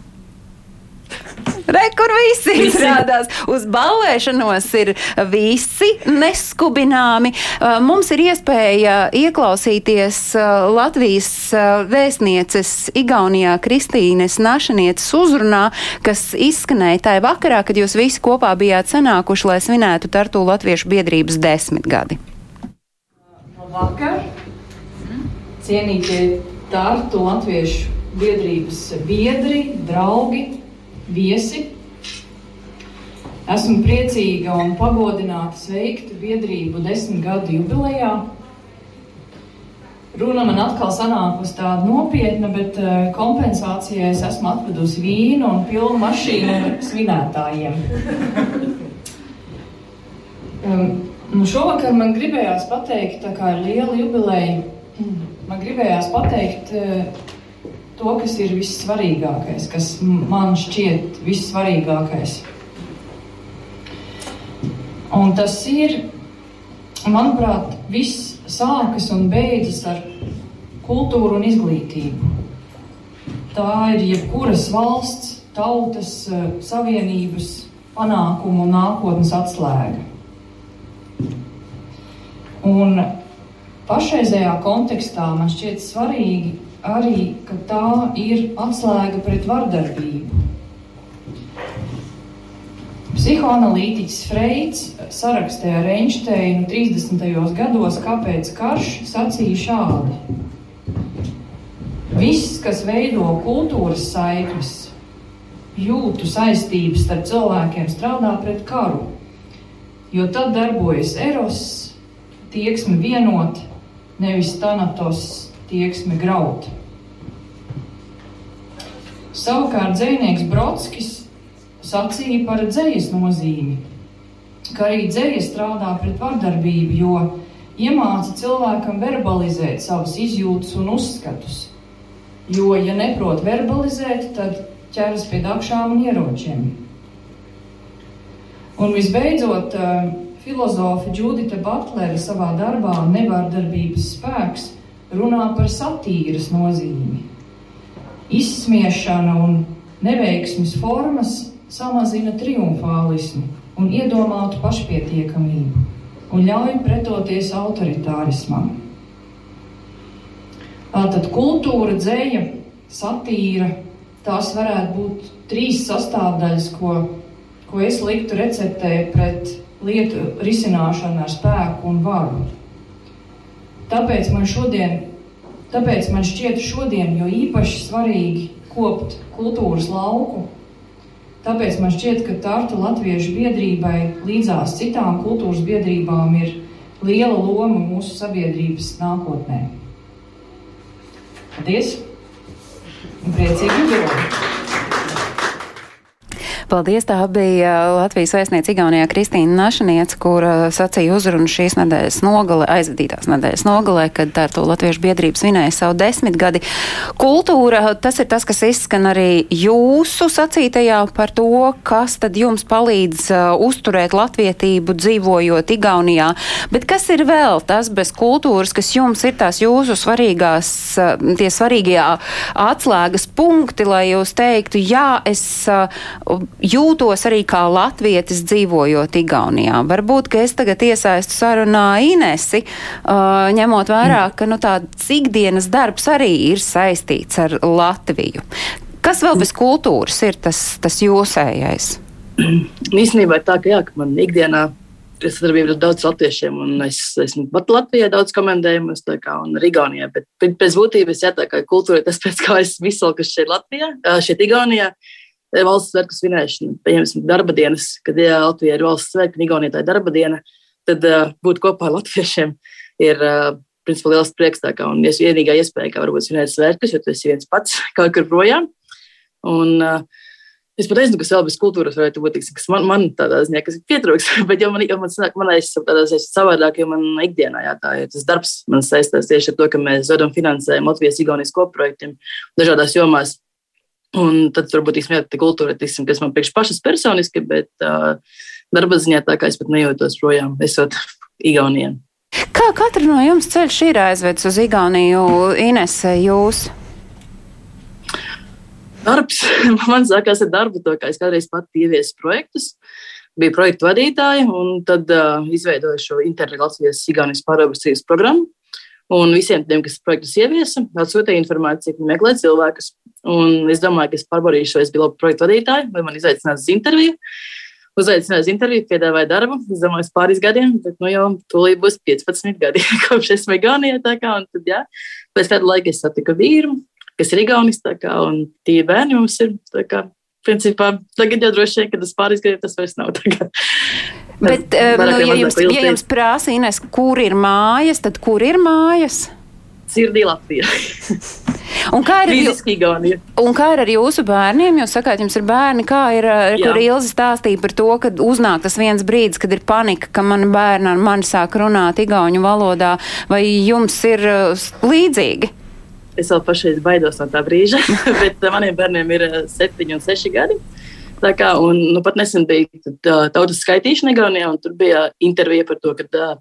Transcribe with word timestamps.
Re, 1.64 1.82
kur 1.96 2.10
visi, 2.12 2.66
strādās. 2.74 3.30
Uz 3.48 3.64
ballēšanos 3.72 4.66
ir 4.76 4.92
visi 5.32 5.88
neskubināmi. 6.08 7.32
Uh, 7.32 7.78
Mums 7.84 8.10
ir 8.12 8.20
iespēja 8.26 8.96
ieklausīties 9.16 10.18
uh, 10.36 10.68
Latvijas 10.74 11.30
uh, 11.56 11.82
vēstnieces 11.88 12.92
Igaunijā 13.00 13.56
Kristīnes 13.64 14.36
Našanietes 14.44 15.08
uzrunā, 15.16 15.66
kas 16.04 16.32
izskanēja 16.36 17.06
tajā 17.08 17.24
vakarā, 17.24 17.62
kad 17.64 17.80
jūs 17.80 17.96
visi 17.96 18.20
kopā 18.24 18.52
bijāt 18.60 18.92
sanākuši, 18.92 19.48
lai 19.48 19.60
svinētu 19.64 20.12
Tartu 20.12 20.44
Latviešu 20.44 20.92
biedrības 20.92 21.40
desmitgadi. 21.40 22.20
Vakar 23.74 24.20
cienītie 25.64 26.53
Tartu 26.74 27.20
Latviešu 27.22 27.92
biedrības 28.18 28.78
biedri, 29.06 29.76
draugi, 29.86 30.40
viesi. 31.06 31.68
Esmu 33.46 33.76
priecīga 33.84 34.56
un 34.58 34.72
pagodināta 34.80 35.54
sveikt 35.60 36.10
biedrību 36.18 36.82
desmit 36.82 37.22
gadu 37.22 37.54
jubilejā. 37.60 38.10
Runa 40.18 40.48
man 40.50 40.58
atkal 40.64 40.90
sanākusi 40.98 41.54
tāda 41.60 41.86
nopietna, 41.86 42.50
bet 42.50 42.82
eh, 42.82 43.06
kompensācijai 43.14 44.10
es 44.10 44.26
esmu 44.26 44.50
atvedusi 44.56 45.06
vīnu 45.06 45.46
un 45.46 45.64
pilnu 45.70 46.02
mašīnu 46.02 46.76
svinētājiem. 46.90 47.82
Um, 50.64 50.86
nu 51.30 51.46
šovakar 51.46 51.94
man 51.94 52.16
gribējās 52.18 52.66
pateikt, 52.70 53.20
tā 53.22 53.34
kā 53.38 53.54
ir 53.54 53.66
liela 53.68 53.98
jubileja, 53.98 54.62
gribējās 55.64 56.10
pateikt 56.12 56.72
uh, 56.78 57.04
to, 57.98 58.16
kas 58.20 58.36
ir 58.42 58.54
vissvarīgākais, 58.58 59.68
kas 59.72 59.94
man 60.02 60.56
šķiet 60.58 61.20
vissvarīgākais. 61.24 62.40
Un 65.14 65.34
tas 65.38 65.54
ir, 65.70 66.00
manuprāt, 67.06 67.76
viss 67.92 68.34
sākas 68.50 69.10
un 69.14 69.28
beidzas 69.30 69.84
ar 69.92 70.00
kultūru 70.84 71.38
un 71.38 71.46
izglītību. 71.46 72.32
Tā 73.54 73.74
ir 73.94 74.02
jebkuras 74.08 74.66
valsts, 74.74 75.36
tautas, 75.54 76.26
eh, 76.26 76.48
savienības 76.60 77.52
panākumu 77.94 78.64
un 78.66 78.74
nākotnes 78.74 79.30
atslēga. 79.36 80.02
Un 82.64 82.98
pašreizējā 83.88 84.54
kontekstā 84.64 85.30
man 85.36 85.50
šķiet 85.52 85.82
svarīgi 85.84 86.54
arī, 86.84 87.34
ka 87.48 87.56
tā 87.68 87.88
ir 88.20 88.50
atslēga 88.60 89.20
pret 89.24 89.46
vardarbību. 89.48 90.42
Psihoanalītiķis 93.14 94.22
Freids 94.26 94.80
sarakstē 95.14 95.70
ar 95.78 95.86
Einsteinu 95.94 96.66
30. 96.68 97.20
gados, 97.56 98.00
kāpēc 98.02 98.50
karš 98.56 98.88
sacīja 99.06 99.60
šādi. 99.62 100.16
Viss, 102.14 102.58
kas 102.62 102.82
veido 102.86 103.28
kultūras 103.46 104.08
saiknes, 104.10 104.72
jūtu 105.78 106.26
saistības 106.30 107.06
starp 107.06 107.24
cilvēkiem, 107.30 107.86
strādā 107.90 108.34
pret 108.42 108.64
karu. 108.68 109.06
Jo 110.14 110.28
tad 110.34 110.52
darbojas 110.54 111.14
eros, 111.18 111.62
tieksme 112.54 112.98
vienot, 113.02 113.62
nevis 114.22 114.54
tanatos, 114.60 115.50
tieksme 115.70 116.18
graut. 116.20 116.68
Savukārt 119.34 119.96
dzinieks 119.98 120.44
Brodskis 120.50 121.10
sacīja 121.84 122.44
par 122.46 122.62
dzējas 122.68 123.10
nozīmi, 123.12 123.78
ka 124.76 124.88
arī 124.88 125.08
dzēja 125.10 125.42
strādā 125.42 125.96
pret 126.00 126.20
vardarbību, 126.22 126.94
jo 127.00 127.16
iemāca 127.78 128.36
cilvēkam 128.38 129.02
verbalizēt 129.02 129.82
savas 129.82 130.14
izjūtas 130.22 130.76
un 130.78 130.92
uzskatus. 130.94 131.64
Jo, 132.54 132.74
ja 132.76 132.94
neprot 132.96 133.42
verbalizēt, 133.44 134.30
tad 134.36 134.62
ķeras 134.94 135.26
pie 135.30 135.40
dakšām 135.44 135.96
un 135.96 136.02
ieročiem. 136.06 136.64
Un 138.78 138.92
visbeidzot, 138.92 139.74
eh, 139.74 140.12
filozofa 140.44 141.12
Džudita 141.12 141.56
Butlere 141.64 142.18
savā 142.20 142.50
darbā 142.58 142.98
Nevārdarbības 143.08 144.10
spēks 144.18 144.66
runā 145.16 145.54
par 145.56 145.70
satīras 145.72 146.50
nozīmi. 146.52 147.22
Izsmiešana 148.34 149.38
un 149.40 149.62
neveiksmes 150.04 150.74
formas 150.82 151.34
samazina 151.72 152.34
triumfālismu 152.36 153.46
un 153.80 153.88
iedomātu 153.88 154.60
pašpietiekamību 154.60 155.84
un 156.34 156.44
ļauj 156.44 156.76
pretoties 156.84 157.52
autoritārismam. 157.56 158.68
Tātad 160.94 161.30
kultūra, 161.32 161.96
dzēja, 161.98 162.44
satīra, 162.92 163.72
tās 164.26 164.52
varētu 164.54 164.94
būt 164.98 165.34
trīs 165.50 165.86
sastāvdaļas, 165.88 166.70
ko, 166.76 166.94
ko 167.70 167.82
es 167.82 168.02
liktu 168.04 168.38
receptē 168.38 168.96
pret 169.14 169.63
lietu 169.84 170.26
risināšanu 170.44 171.22
ar 171.24 171.30
spēku 171.32 171.90
un 171.90 172.02
varu. 172.04 172.44
Tāpēc 173.92 174.32
man 174.32 174.48
šodien, 174.48 174.98
tāpēc 175.72 176.10
man 176.14 176.24
šķiet 176.26 176.60
šodien 176.64 177.18
jo 177.20 177.28
īpaši 177.28 177.80
svarīgi 177.86 178.48
kopt 178.74 179.18
kultūras 179.36 179.90
lauku 179.92 180.48
Tāpēc 181.44 181.76
man 181.76 181.90
šķiet, 181.92 182.22
ka 182.24 182.34
Tartu 182.40 182.78
Latviešu 182.80 183.34
biedrībai 183.36 183.98
līdzās 184.24 184.78
citām 184.78 185.20
kultūras 185.26 185.60
biedrībām 185.66 186.32
ir 186.40 186.54
liela 187.04 187.36
loma 187.36 187.82
mūsu 187.84 188.16
sabiedrības 188.16 188.94
nākotnē. 189.02 189.60
Paldies! 191.58 191.98
Un 193.26 193.36
priecīgi 193.36 193.80
jubileju! 193.82 194.63
Paldies! 196.68 197.04
Tā 197.04 197.18
bija 197.28 197.72
Latvijas 197.92 198.32
vēstniece 198.32 198.72
Igaunijā 198.72 199.04
Kristīna 199.10 199.52
Našaniec, 199.58 200.14
kur 200.20 200.44
sacīja 200.72 201.12
uzrunu 201.12 201.48
šīs 201.50 201.76
nedēļas 201.76 202.22
nogalē, 202.24 202.68
aizvadītās 202.78 203.28
nedēļas 203.28 203.64
nogalē, 203.68 204.06
kad 204.14 204.32
tā 204.32 204.46
to 204.52 204.64
Latviešu 204.64 205.02
biedrība 205.04 205.40
svinēja 205.40 205.74
savu 205.76 205.96
desmitgadi. 206.00 206.62
Kultūra, 207.20 207.92
tas 208.00 208.20
ir 208.22 208.28
tas, 208.30 208.46
kas 208.48 208.62
izskan 208.64 209.10
arī 209.10 209.44
jūsu 209.52 210.30
sacītajā 210.32 211.02
par 211.16 211.34
to, 211.36 211.74
kas 211.84 212.16
tad 212.22 212.38
jums 212.40 212.64
palīdz 212.68 213.28
uh, 213.34 213.42
uzturēt 213.60 214.16
latvietību 214.16 214.96
dzīvojot 214.96 215.74
Igaunijā. 215.76 216.30
Bet 216.72 216.88
kas 216.88 217.06
ir 217.12 217.26
vēl 217.28 217.60
tas 217.68 217.92
bez 217.92 218.14
kultūras, 218.16 218.72
kas 218.76 218.94
jums 218.96 219.24
ir 219.28 219.36
tās 219.40 219.60
jūsu 219.60 219.98
svarīgās, 220.00 220.72
uh, 220.96 221.14
tie 221.36 221.52
svarīgie 221.52 222.00
atslēgas 222.00 223.28
punkti, 223.36 223.84
lai 223.88 224.06
jūs 224.14 224.32
teiktu, 224.38 224.80
jā, 224.80 225.20
es 225.28 225.44
uh, 225.68 225.92
jūtos 226.64 227.24
arī 227.28 227.42
kā 227.48 227.64
latvietis 227.70 228.42
dzīvojot 228.48 229.18
Igaunijā. 229.20 229.80
Varbūt, 229.88 230.30
ka 230.32 230.44
es 230.44 230.54
tagad 230.56 230.82
iesaistu 230.84 231.36
sarunā 231.36 231.86
Inesi, 232.04 232.64
uh, 232.64 233.50
ņemot 233.54 233.92
vērā, 233.92 234.22
mm. 234.28 234.36
ka 234.38 234.48
nu, 234.48 234.58
tāds 234.62 235.10
ikdienas 235.12 235.68
darbs 235.72 236.08
arī 236.10 236.32
ir 236.52 236.62
saistīts 236.62 237.40
ar 237.42 237.58
Latviju. 237.62 238.44
Kas 239.04 239.20
vēl 239.24 239.36
bez 239.40 239.52
kultūras 239.52 240.22
ir 240.24 240.38
tas, 240.40 240.62
tas 240.80 241.02
jūsējais? 241.04 241.90
Īstenībā 243.04 243.40
ir 243.40 243.44
tā, 243.46 243.58
ka, 243.60 243.70
jā, 243.70 243.82
ka 243.84 244.00
man 244.00 244.14
ikdienā 244.18 244.70
ir 245.24 245.32
sadarbība 245.32 245.74
ar 245.74 245.80
daudziem 245.80 246.10
latviešiem, 246.10 246.56
un 246.64 246.84
es 246.84 246.98
esmu 247.20 247.46
pat 247.52 247.68
Latvijā 247.72 248.08
daudz 248.12 248.32
komentējumus, 248.36 249.04
kā 249.22 249.36
un 249.44 249.54
Igaunijā. 249.56 250.08
Bet 250.12 250.56
pēc 250.60 250.78
būtības, 250.80 251.22
jā, 251.24 251.34
tā 251.36 251.46
kā 251.48 251.62
kultūra 251.68 252.00
ir 252.00 252.08
tas, 252.08 252.18
pēc 252.20 252.42
kā 252.44 252.58
es 252.64 252.74
izsalku 252.80 253.24
šeit 253.24 253.52
Latvijā, 253.52 253.92
šeit 254.24 254.42
Igaunijā. 254.44 254.90
Uh, 254.90 255.20
valsts 255.62 255.94
svētku 255.94 256.16
svinēšana, 256.16 256.78
pieņemsim, 256.86 257.22
darba 257.28 257.54
dienas, 257.56 257.92
kad 258.06 258.18
jā, 258.18 258.40
Latvijā 258.42 258.78
ir 258.78 258.84
valsts 258.86 259.14
svētki, 259.14 259.38
un 259.38 259.46
Igaunijā 259.46 259.76
tā 259.76 259.84
ir 259.84 259.88
darba 259.88 260.14
diena, 260.14 260.40
tad 260.88 261.06
uh, 261.06 261.30
būt 261.44 261.62
kopā 261.62 261.88
ar 261.88 261.94
latviešiem 262.00 262.56
ir 263.04 263.22
uh, 263.22 263.54
principā 263.86 264.14
liels 264.14 264.34
prieks. 264.34 264.64
Tā 264.64 264.74
kā, 264.76 264.88
un 264.90 265.04
vienīgā 265.04 265.56
iespēja, 265.60 265.94
kā 265.94 266.02
varbūt 266.02 266.26
svinēt 266.26 266.52
svētkus, 266.52 266.96
jo 266.96 267.02
tu 267.04 267.14
esi 267.14 267.30
viens 267.30 267.48
pats 267.50 267.78
kaut 267.98 268.14
kur 268.16 268.26
projām. 268.30 268.70
Un, 269.44 269.76
uh, 269.78 270.24
Es 270.74 270.88
pat 270.90 270.98
nezinu, 270.98 271.20
kas 271.20 271.28
vēl 271.30 271.44
bez 271.46 271.54
kultūras 271.62 271.94
varētu 271.94 272.18
būt, 272.18 272.40
kas 272.56 272.64
man, 272.72 272.82
man 272.88 273.04
tādā 273.14 273.44
ziņā, 273.46 273.60
pietrūks, 273.86 274.26
bet 274.48 274.62
jau 274.64 274.72
man, 274.74 274.82
jau 274.82 274.96
man 274.98 275.12
sanāk, 275.12 275.36
man 275.38 275.52
es 275.54 275.68
ziņā 275.70 276.18
savādāk, 276.24 276.80
jo 276.82 276.88
man 276.90 277.04
ikdienā, 277.22 277.62
jā, 277.62 277.74
tā 277.78 277.92
ir 278.00 278.08
tas 278.10 278.26
darbs, 278.26 278.56
man 278.66 278.82
saistās 278.82 279.30
tieši 279.30 279.52
ar 279.52 279.58
to, 279.60 279.68
ka 279.70 279.78
mēs 279.78 280.10
dodam 280.10 280.34
finansējumu 280.34 280.90
Latvijas 280.90 281.20
Igaunijas 281.22 281.54
koprojektiem 281.54 282.16
dažādās 282.58 282.96
jomās. 282.98 283.36
Un 284.14 284.50
tad 284.54 284.70
varbūt 284.70 285.00
īstenībā 285.00 285.26
tā 285.26 285.38
kultūra, 285.40 285.74
tiksim, 285.78 286.06
kas 286.06 286.20
man 286.22 286.34
priekš 286.34 286.52
pašas 286.54 286.78
personiski, 286.84 287.42
bet 287.42 287.70
uh, 287.82 288.20
darba 288.74 288.98
ziņā 289.02 289.24
tā 289.26 289.38
kā 289.40 289.50
es 289.50 289.58
pat 289.58 289.72
nejūtos 289.74 290.20
projām, 290.20 290.54
esot 290.62 290.94
Igaunijā. 291.50 291.96
Kā 292.54 292.70
katra 292.74 293.02
no 293.06 293.18
jums 293.22 293.48
ceļš 293.50 293.80
ir 293.88 293.98
aizvedis 294.02 294.46
uz 294.50 294.58
Igauniju, 294.62 295.26
Inese, 295.62 296.14
jūs? 296.22 296.68
Darbs. 299.04 299.42
Man 299.90 300.06
sākās 300.08 300.42
ar 300.44 300.50
darbu, 300.52 300.82
to 300.84 300.96
kā 301.00 301.10
es 301.12 301.20
kādreiz 301.20 301.50
pati 301.50 301.84
ieviesu 301.84 302.16
projektus. 302.20 302.74
Biju 303.38 303.54
projektu 303.56 303.88
vadītāja 303.88 304.46
un 304.46 304.84
tad 304.86 305.10
uh, 305.10 305.42
izveidoju 305.50 306.00
šo 306.00 306.20
integrācijas 306.22 307.02
Igaunijas 307.10 307.42
pārobežu 307.46 307.96
programmu. 308.06 308.46
Un 309.12 309.34
visiem 309.36 309.66
tiem, 309.68 309.82
kas 309.84 309.98
projektus 310.00 310.32
ieviesa, 310.40 310.86
atsūtīja 310.96 311.42
informāciju, 311.42 311.98
ka 311.98 312.06
meklē 312.08 312.32
cilvēkus. 312.40 312.94
Un 313.24 313.70
es 313.72 313.80
domāju, 313.80 314.12
ka 314.12 314.18
es 314.18 314.76
es 314.82 314.90
biju 314.92 315.06
labi 315.06 315.20
projektu 315.20 315.46
vadītāji, 315.46 315.90
vai 315.92 316.02
man 316.04 316.16
izaicinās 316.16 316.64
uz 316.64 316.72
interviju. 316.72 317.14
Uzaicināju 317.94 318.42
uz 318.42 318.48
interviju, 318.50 318.86
piedāvāju 318.90 319.28
darbu. 319.30 319.60
Es 319.70 319.80
domāju, 319.80 320.08
pāris 320.14 320.40
gadiem, 320.42 320.74
bet 320.82 320.98
nu 321.00 321.08
jau 321.12 321.28
tūlīt 321.52 321.78
būs 321.80 322.00
15 322.04 322.58
gadi, 322.58 322.82
kopš 323.06 323.36
esmu 323.36 323.56
Igaunijā. 323.56 324.00
Un 324.02 324.48
tad, 324.50 324.66
jā, 324.66 324.82
pēc 325.36 325.52
kāda 325.52 325.70
laika 325.70 325.92
es 325.92 326.02
satiku 326.02 326.34
vīru, 326.36 326.74
kas 327.20 327.32
ir 327.32 327.44
Igaunis, 327.46 327.80
kā, 327.84 328.18
un 328.26 328.48
tie 328.66 328.82
bērni 328.86 329.16
mums 329.16 329.38
ir. 329.40 329.54
Kā, 329.88 330.08
principā, 330.44 330.90
tagad 331.16 331.40
jau 331.40 331.52
droši 331.54 331.80
vien, 331.80 331.90
ka 331.92 332.02
tas 332.02 332.12
pāris 332.18 332.42
gadiem 332.44 332.60
tas 332.60 332.76
vairs 332.76 332.98
nav. 333.00 333.14
Bet, 334.44 334.74
nu, 334.74 335.06
ja, 335.22 335.38
jums, 335.38 335.56
ja 335.62 335.86
jums 335.86 336.04
prasa, 336.10 336.52
Ines, 336.52 336.82
kur 336.92 337.20
ir 337.22 337.36
mājas, 337.38 338.02
tad 338.04 338.18
kur 338.20 338.42
ir 338.44 338.58
mājas? 338.60 339.28
Sirdī 339.94 340.26
Latvijā. 340.26 340.68
Un 341.92 342.04
kā, 342.06 342.22
ir, 342.30 343.18
un 343.40 343.54
kā 343.56 343.66
ir 343.74 343.82
ar 343.82 343.90
jūsu 343.90 344.24
bērniem? 344.26 344.78
Jūs 344.80 344.94
sakāt, 344.96 345.20
jums 345.20 345.34
ir 345.36 345.44
bērni, 345.46 345.84
kā 345.86 346.02
ir, 346.16 346.26
eh, 346.30 346.56
kur 346.62 346.78
Ilza 346.80 347.10
stāstīja 347.10 347.60
par 347.60 347.74
to, 347.76 347.88
ka 348.00 348.12
uznāk 348.24 348.64
tas 348.64 348.78
viens 348.80 349.04
brīdis, 349.06 349.40
kad 349.42 349.52
ir 349.52 349.60
panika, 349.66 350.08
ka 350.14 350.24
mani 350.24 350.48
bērni 350.54 350.92
ar 350.92 351.02
mani 351.02 351.26
sāk 351.28 351.58
runāt 351.60 352.00
igauņu 352.00 352.40
valodā, 352.44 352.94
vai 353.28 353.42
jums 353.44 353.96
ir 354.08 354.24
uh, 354.28 354.64
līdzīgi? 354.86 355.50
Es 356.20 356.30
vēl 356.30 356.44
pašreiz 356.46 356.80
baidos 356.84 357.18
no 357.20 357.28
tā 357.32 357.42
brīža, 357.44 357.82
bet 358.22 358.48
maniem 358.54 358.78
bērniem 358.78 359.14
ir 359.16 359.28
septiņi 359.50 359.98
un 359.98 360.04
seši 360.04 360.34
gadi. 360.34 360.58
Kā, 361.24 361.54
un, 361.56 361.78
nu, 361.94 362.02
pat 362.04 362.18
nesen 362.20 362.44
bija 362.44 362.68
tautas 363.32 363.62
skaitīšana 363.64 364.12
Igaunijā, 364.12 364.50
un 364.52 364.58
tur 364.60 364.74
bija 364.76 365.06
intervija 365.24 365.64
par 365.68 365.78
to, 365.80 365.94
ka, 365.96 366.34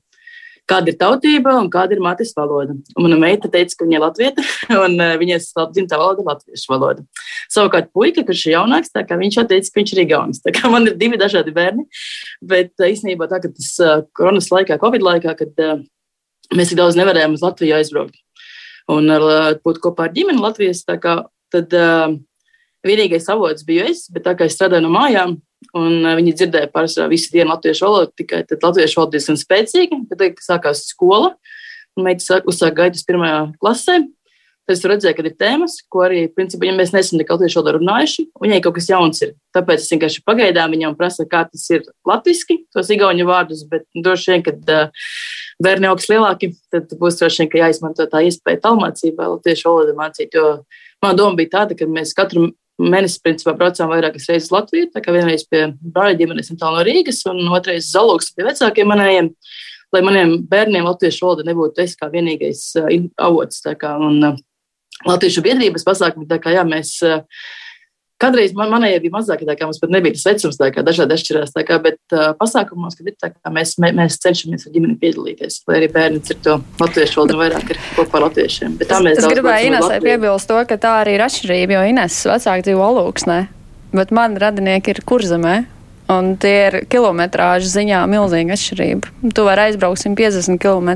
kāda 0.70 0.92
ir 0.92 0.98
tautība 1.00 1.56
un 1.60 1.70
kāda 1.72 1.96
ir 1.96 2.02
mātes 2.04 2.34
valoda. 2.38 2.76
Un 2.96 3.06
mana 3.06 3.20
meita 3.20 3.50
teica, 3.52 3.76
ka 3.78 3.88
viņa 3.88 3.98
ir 3.98 4.04
latvieta, 4.04 4.46
un 4.86 4.98
viņas 5.22 5.50
dzimtā 5.76 6.00
valoda 6.00 6.24
ir 6.24 6.30
latviešu 6.32 6.72
valoda. 6.72 7.06
Savukārt, 7.54 7.92
puika, 7.96 8.26
kurš 8.28 8.46
ir 8.48 8.56
jaunāks, 8.58 8.94
viņš 8.94 9.40
jau 9.40 9.46
teica, 9.50 9.70
ka 9.70 9.82
viņš 9.82 9.96
ir 9.96 10.04
igaunis. 10.06 10.44
Man 10.74 10.90
ir 10.90 10.98
divi 11.00 11.20
dažādi 11.22 11.54
bērni, 11.56 11.88
bet 12.42 12.74
īstenībā 12.80 13.30
tā, 13.32 13.42
tas 13.46 13.74
koronas 14.18 14.50
laikā, 14.54 14.80
covid 14.82 15.06
laikā, 15.06 15.36
kad 15.40 15.64
mēs 16.56 16.72
tik 16.72 16.80
daudz 16.80 17.00
nevarējām 17.00 17.38
uz 17.38 17.44
Latviju 17.46 17.80
aizbraukt. 17.80 18.20
Un 18.92 19.08
būt 19.64 19.80
kopā 19.84 20.10
ar 20.10 20.16
ģimeni 20.16 20.44
Latvijas, 20.44 20.84
kā, 21.00 21.22
tad 21.54 21.76
vienīgais 22.88 23.30
avots 23.32 23.66
biju 23.68 23.88
es, 23.92 24.06
bet 24.14 24.26
tā 24.28 24.36
kā 24.38 24.48
es 24.50 24.58
strādāju 24.58 24.86
no 24.86 24.94
mājām, 24.94 25.38
un 25.74 26.00
uh, 26.04 26.16
viņi 26.20 26.36
dzirdēja 26.40 26.72
pārsvarā 26.74 27.12
visu 27.12 27.32
dienu 27.34 27.54
latviešu 27.54 27.88
valodu, 27.88 28.12
tikai 28.20 28.44
tad 28.50 28.66
latviešu 28.66 29.00
valoda 29.00 29.18
diezgan 29.18 29.40
spēcīga, 29.40 30.02
kad 30.12 30.44
sākās 30.44 30.88
skola, 30.90 31.34
un 31.98 32.08
meita 32.08 32.42
uzsāka 32.50 32.84
gaitas 32.84 33.06
pirmajā 33.08 33.46
klasē, 33.62 34.02
Tad 34.64 34.78
es 34.78 34.86
redzēju, 34.88 35.16
ka 35.18 35.24
ir 35.28 35.34
tēmas, 35.36 35.74
ko 35.92 36.06
arī, 36.06 36.22
principā, 36.32 36.70
ja 36.70 36.74
mēs 36.78 36.94
neesam 36.96 37.18
nekad 37.20 37.36
latviešu 37.36 37.60
valodā 37.60 37.74
runājuši, 37.76 38.24
viņai 38.40 38.60
kaut 38.64 38.78
kas 38.78 38.86
jauns 38.88 39.20
ir. 39.26 39.34
Tāpēc 39.56 39.82
es 39.84 39.92
vienkārši 39.92 40.22
pagaidām 40.24 40.72
viņam 40.72 40.96
prasu, 40.96 41.26
kā 41.28 41.42
tas 41.50 41.66
ir 41.74 41.84
latviski, 42.08 42.62
tos 42.72 42.92
igauņu 42.96 43.26
vārdus, 43.28 43.66
bet 43.68 43.84
droši 43.92 44.32
vien, 44.32 44.46
kad 44.46 44.72
uh, 44.72 45.10
bērni 45.68 45.90
augs 45.92 46.08
lielāki, 46.08 46.54
tad 46.72 46.96
būs 46.96 47.20
droši 47.20 47.44
vien, 47.44 47.52
ka 47.52 47.60
jāizmanto 47.60 48.08
tā 48.08 48.24
iespēja 48.24 48.62
tālmācībā 48.64 49.28
latviešu 49.34 49.68
valodu 49.68 49.98
mācīt. 50.00 50.40
Jo 50.40 50.48
mana 51.04 51.20
doma 51.20 51.36
bija 51.42 51.58
tāda, 51.58 51.76
ka 51.76 51.90
mēs 51.92 52.16
katru 52.16 52.54
mēnesi, 52.82 53.22
principā, 53.24 53.54
braucām 53.58 53.92
vairākas 53.92 54.30
reizes 54.32 54.52
Latviju, 54.54 54.90
tā 54.94 55.04
kā 55.04 55.14
vienreiz 55.14 55.46
pie 55.50 55.68
brāļa 55.82 56.18
ģimenes 56.22 56.54
no 56.56 56.74
Rīgas, 56.86 57.22
un 57.30 57.44
otrreiz 57.54 57.92
Zalogs 57.92 58.34
pie 58.34 58.48
vecākiem 58.48 58.90
manējiem 58.90 59.30
lai 59.94 60.02
maniem 60.02 60.40
bērniem 60.50 60.88
latviešu 60.88 61.22
valoda 61.22 61.46
nebūtu 61.46 61.84
es 61.84 61.94
kā 62.00 62.10
vienīgais 62.10 62.64
uh, 62.82 62.90
avots. 63.22 63.62
Kā, 63.78 63.94
un, 64.02 64.18
uh, 64.26 64.42
Latviešu 65.04 65.42
biedrības 65.44 65.84
pasākumi. 65.88 66.28
Kā, 66.40 66.54
jā, 66.54 66.64
mēs, 66.68 66.96
eh, 67.04 67.24
Kādreiz 68.24 68.54
man, 68.56 68.70
manējie 68.72 69.02
bija 69.04 69.18
mazāki, 69.18 69.48
tā 69.48 69.56
kā 69.60 69.68
mums 69.68 69.82
pat 69.82 69.92
nebija 69.92 70.16
tas 70.16 70.24
vecums, 70.30 70.60
tā 70.60 70.70
kā 70.72 70.84
dažādi 70.86 71.18
atšķirās. 71.18 71.52
Kā, 71.68 71.80
bet 71.84 72.16
uh, 72.16 72.30
pasākumos, 72.40 72.96
kad 73.00 73.10
ir 73.12 73.18
tā, 73.20 73.30
kā 73.36 73.52
mēs, 73.52 73.76
mē, 73.84 73.92
mēs 73.98 74.20
cenšamies 74.24 74.64
ar 74.68 74.76
ģimeni 74.76 74.96
piedalīties, 75.02 75.60
lai 75.68 75.82
arī 75.82 75.90
bērni 75.92 76.24
ir 76.24 76.40
to 76.46 76.56
latviešu 76.80 77.20
valodu 77.20 77.42
vairāk 77.42 77.76
ir 77.76 77.82
kopā 77.98 78.22
ar 78.22 78.28
latviešiem. 78.30 78.80
Bet 78.80 78.94
tā 78.94 79.02
mēs 79.04 79.20
es, 79.20 79.28
es 79.28 79.36
gribēju 79.36 79.74
Inesai 79.74 80.00
piebilst 80.04 80.52
to, 80.52 80.62
ka 80.70 80.80
tā 80.80 80.96
arī 81.02 81.18
ir 81.18 81.26
atšķirība, 81.28 81.78
jo 81.78 81.86
Ines 81.92 82.24
vecāki 82.32 82.68
dzīvo 82.70 82.88
Alūksnē, 82.88 83.40
bet 84.00 84.16
man 84.16 84.40
radinieki 84.40 84.96
ir 84.96 85.04
kurzemē. 85.08 85.62
Un 86.12 86.34
tie 86.36 86.52
ir 86.68 86.76
kilometrāžu 86.92 87.70
ziņā 87.72 88.02
milzīga 88.12 88.58
atšķirība. 88.58 89.32
Tu 89.34 89.46
vari 89.48 89.70
aizbraukt 89.70 90.02
150 90.04 90.60
km, 90.60 90.92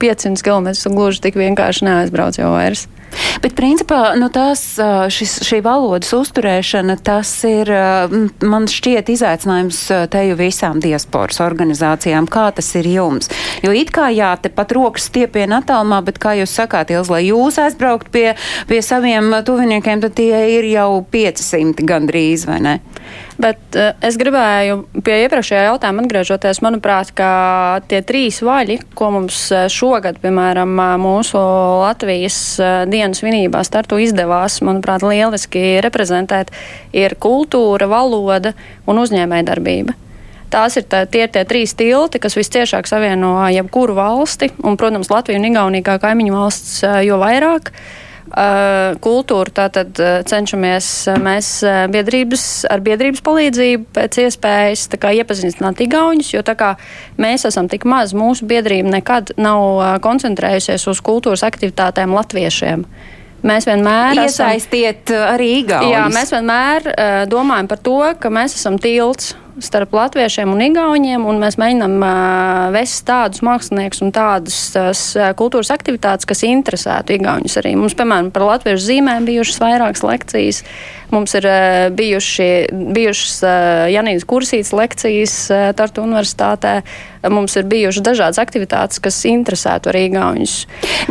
500 0.00 0.40
km, 0.46 0.70
un 0.88 0.96
gluži 0.96 1.20
tik 1.26 1.36
vienkārši 1.36 1.84
neaizbrauc 1.84 2.40
jau 2.40 2.48
vairs. 2.54 2.86
Bet, 3.42 3.54
principā, 3.58 4.14
nu, 4.18 4.28
tās, 4.32 4.62
šis, 5.12 5.38
šī 5.46 5.60
valodas 5.64 6.12
uzturēšana, 6.16 6.98
tas 7.04 7.30
ir, 7.48 7.70
man 8.44 8.68
šķiet, 8.70 9.10
izaicinājums 9.12 9.80
teju 10.12 10.38
visām 10.38 10.80
diasporas 10.82 11.42
organizācijām. 11.44 12.28
Kā 12.30 12.48
tas 12.54 12.70
ir 12.78 12.88
jums? 12.88 13.30
Jo 13.64 13.74
it 13.76 13.92
kā 13.94 14.08
jā, 14.14 14.32
te 14.42 14.52
pat 14.52 14.74
rokas 14.76 15.08
stiepiena 15.10 15.60
attālumā, 15.62 16.02
bet, 16.06 16.20
kā 16.22 16.36
jūs 16.38 16.54
sakāt, 16.54 16.92
Ilz, 16.94 17.10
lai 17.12 17.24
jūs 17.26 17.58
aizbraukt 17.62 18.12
pie, 18.14 18.32
pie 18.70 18.82
saviem 18.84 19.34
tuviniekiem, 19.46 20.04
tad 20.04 20.16
tie 20.18 20.44
ir 20.58 20.68
jau 20.72 21.02
500 21.12 21.86
gandrīz, 21.88 22.46
vai 22.48 22.60
ne? 22.64 22.76
Bet 23.42 23.76
uh, 23.78 23.92
es 24.04 24.18
gribēju 24.20 24.82
pie 25.04 25.16
iepriekšējā 25.24 25.64
jautājuma 25.68 26.04
atgriežoties. 26.04 26.60
Manuprāt, 26.64 27.12
ka 27.16 27.30
tie 27.90 28.02
trīs 28.06 28.42
vaļi, 28.44 28.78
ko 28.98 29.10
mums 29.16 29.38
šogad, 29.72 30.20
piemēram, 30.22 30.76
mūsu 31.02 31.40
Latvijas 31.82 32.38
dienas 32.90 33.22
svinībā 33.22 33.62
startu 33.66 34.00
izdevās, 34.02 34.60
manuprāt, 34.64 35.04
lieliski 35.06 35.80
reprezentēt, 35.84 36.52
ir 36.96 37.16
kultūra, 37.20 37.88
valoda 37.90 38.54
un 38.86 39.02
uzņēmējdarbība. 39.02 39.96
Tās 40.52 40.76
ir 40.76 40.84
tā, 40.84 41.06
tie, 41.08 41.24
tie 41.32 41.46
trīs 41.48 41.72
tilti, 41.78 42.20
kas 42.20 42.36
visciešāk 42.36 42.88
savieno 42.88 43.38
jebkuru 43.48 43.96
valsti, 43.96 44.50
un, 44.60 44.76
protams, 44.76 45.08
Latviju 45.12 45.40
un 45.40 45.48
Igauniju 45.48 45.86
kā 45.86 45.96
kaimiņu 46.02 46.36
valsts 46.36 46.82
jo 47.06 47.16
vairāk. 47.22 47.72
Uh, 47.72 48.01
kultūru. 49.02 49.52
Tātad 49.54 49.98
uh, 50.00 50.20
cenšamies 50.28 50.90
uh, 51.10 51.18
mēs 51.22 51.54
biedrības, 51.92 52.44
ar 52.72 52.82
biedrības 52.84 53.22
palīdzību 53.24 53.88
pēc 53.96 54.20
iespējas 54.26 54.88
kā, 54.96 55.14
iepazīstināt 55.22 55.82
igauņus, 55.86 56.34
jo 56.34 56.44
tā 56.46 56.56
kā 56.58 56.74
mēs 57.20 57.46
esam 57.48 57.70
tik 57.72 57.86
maz, 57.88 58.14
mūsu 58.16 58.48
biedrība 58.48 58.96
nekad 58.98 59.34
nav 59.40 60.00
koncentrējusies 60.04 60.88
uz 60.90 61.02
kultūras 61.04 61.44
aktivitātēm 61.46 62.14
latviešiem. 62.16 62.86
Mēs 63.42 63.66
vienmēr 63.66 64.20
iesaistiet 64.22 65.10
esam, 65.10 65.22
arī 65.34 65.48
Igaunijas. 65.64 65.90
Jā, 65.90 66.02
mēs 66.14 66.30
vienmēr 66.30 66.84
uh, 66.92 67.14
domājam 67.30 67.70
par 67.72 67.80
to, 67.82 67.98
ka 68.22 68.30
mēs 68.30 68.54
esam 68.54 68.78
tilts 68.82 69.32
starp 69.60 69.92
latviešiem 69.92 70.52
un 70.52 70.62
igauniem, 70.64 71.26
un 71.28 71.40
mēs 71.42 71.58
mēģinām 71.60 71.98
vest 72.72 73.04
tādus 73.08 73.42
māksliniekus 73.44 74.02
un 74.04 74.14
tādas 74.14 75.12
kultūras 75.38 75.72
aktivitātes, 75.74 76.28
kas 76.28 76.44
interesētu 76.48 77.18
igauņus 77.18 77.58
arī. 77.60 77.74
Mums, 77.76 77.96
piemēram, 77.98 78.32
par 78.32 78.46
latviešu 78.48 78.86
zīmēm 78.88 79.28
bijušas 79.28 79.60
vairākas 79.62 80.04
lekcijas. 80.06 80.62
Mums 81.12 81.34
ir 81.36 81.44
bijuši, 81.92 82.48
bijušas 82.96 83.42
Janīnas 83.92 84.24
Kursītas 84.24 84.72
lekcijas 84.72 85.34
Tartu 85.76 86.06
universitātē. 86.06 86.78
Mums 87.28 87.54
ir 87.60 87.68
bijušas 87.70 88.02
dažādas 88.02 88.40
aktivitātes, 88.42 88.98
kas 88.98 89.20
interesētu 89.28 89.92
arī 89.92 90.06
igauņus. 90.08 90.54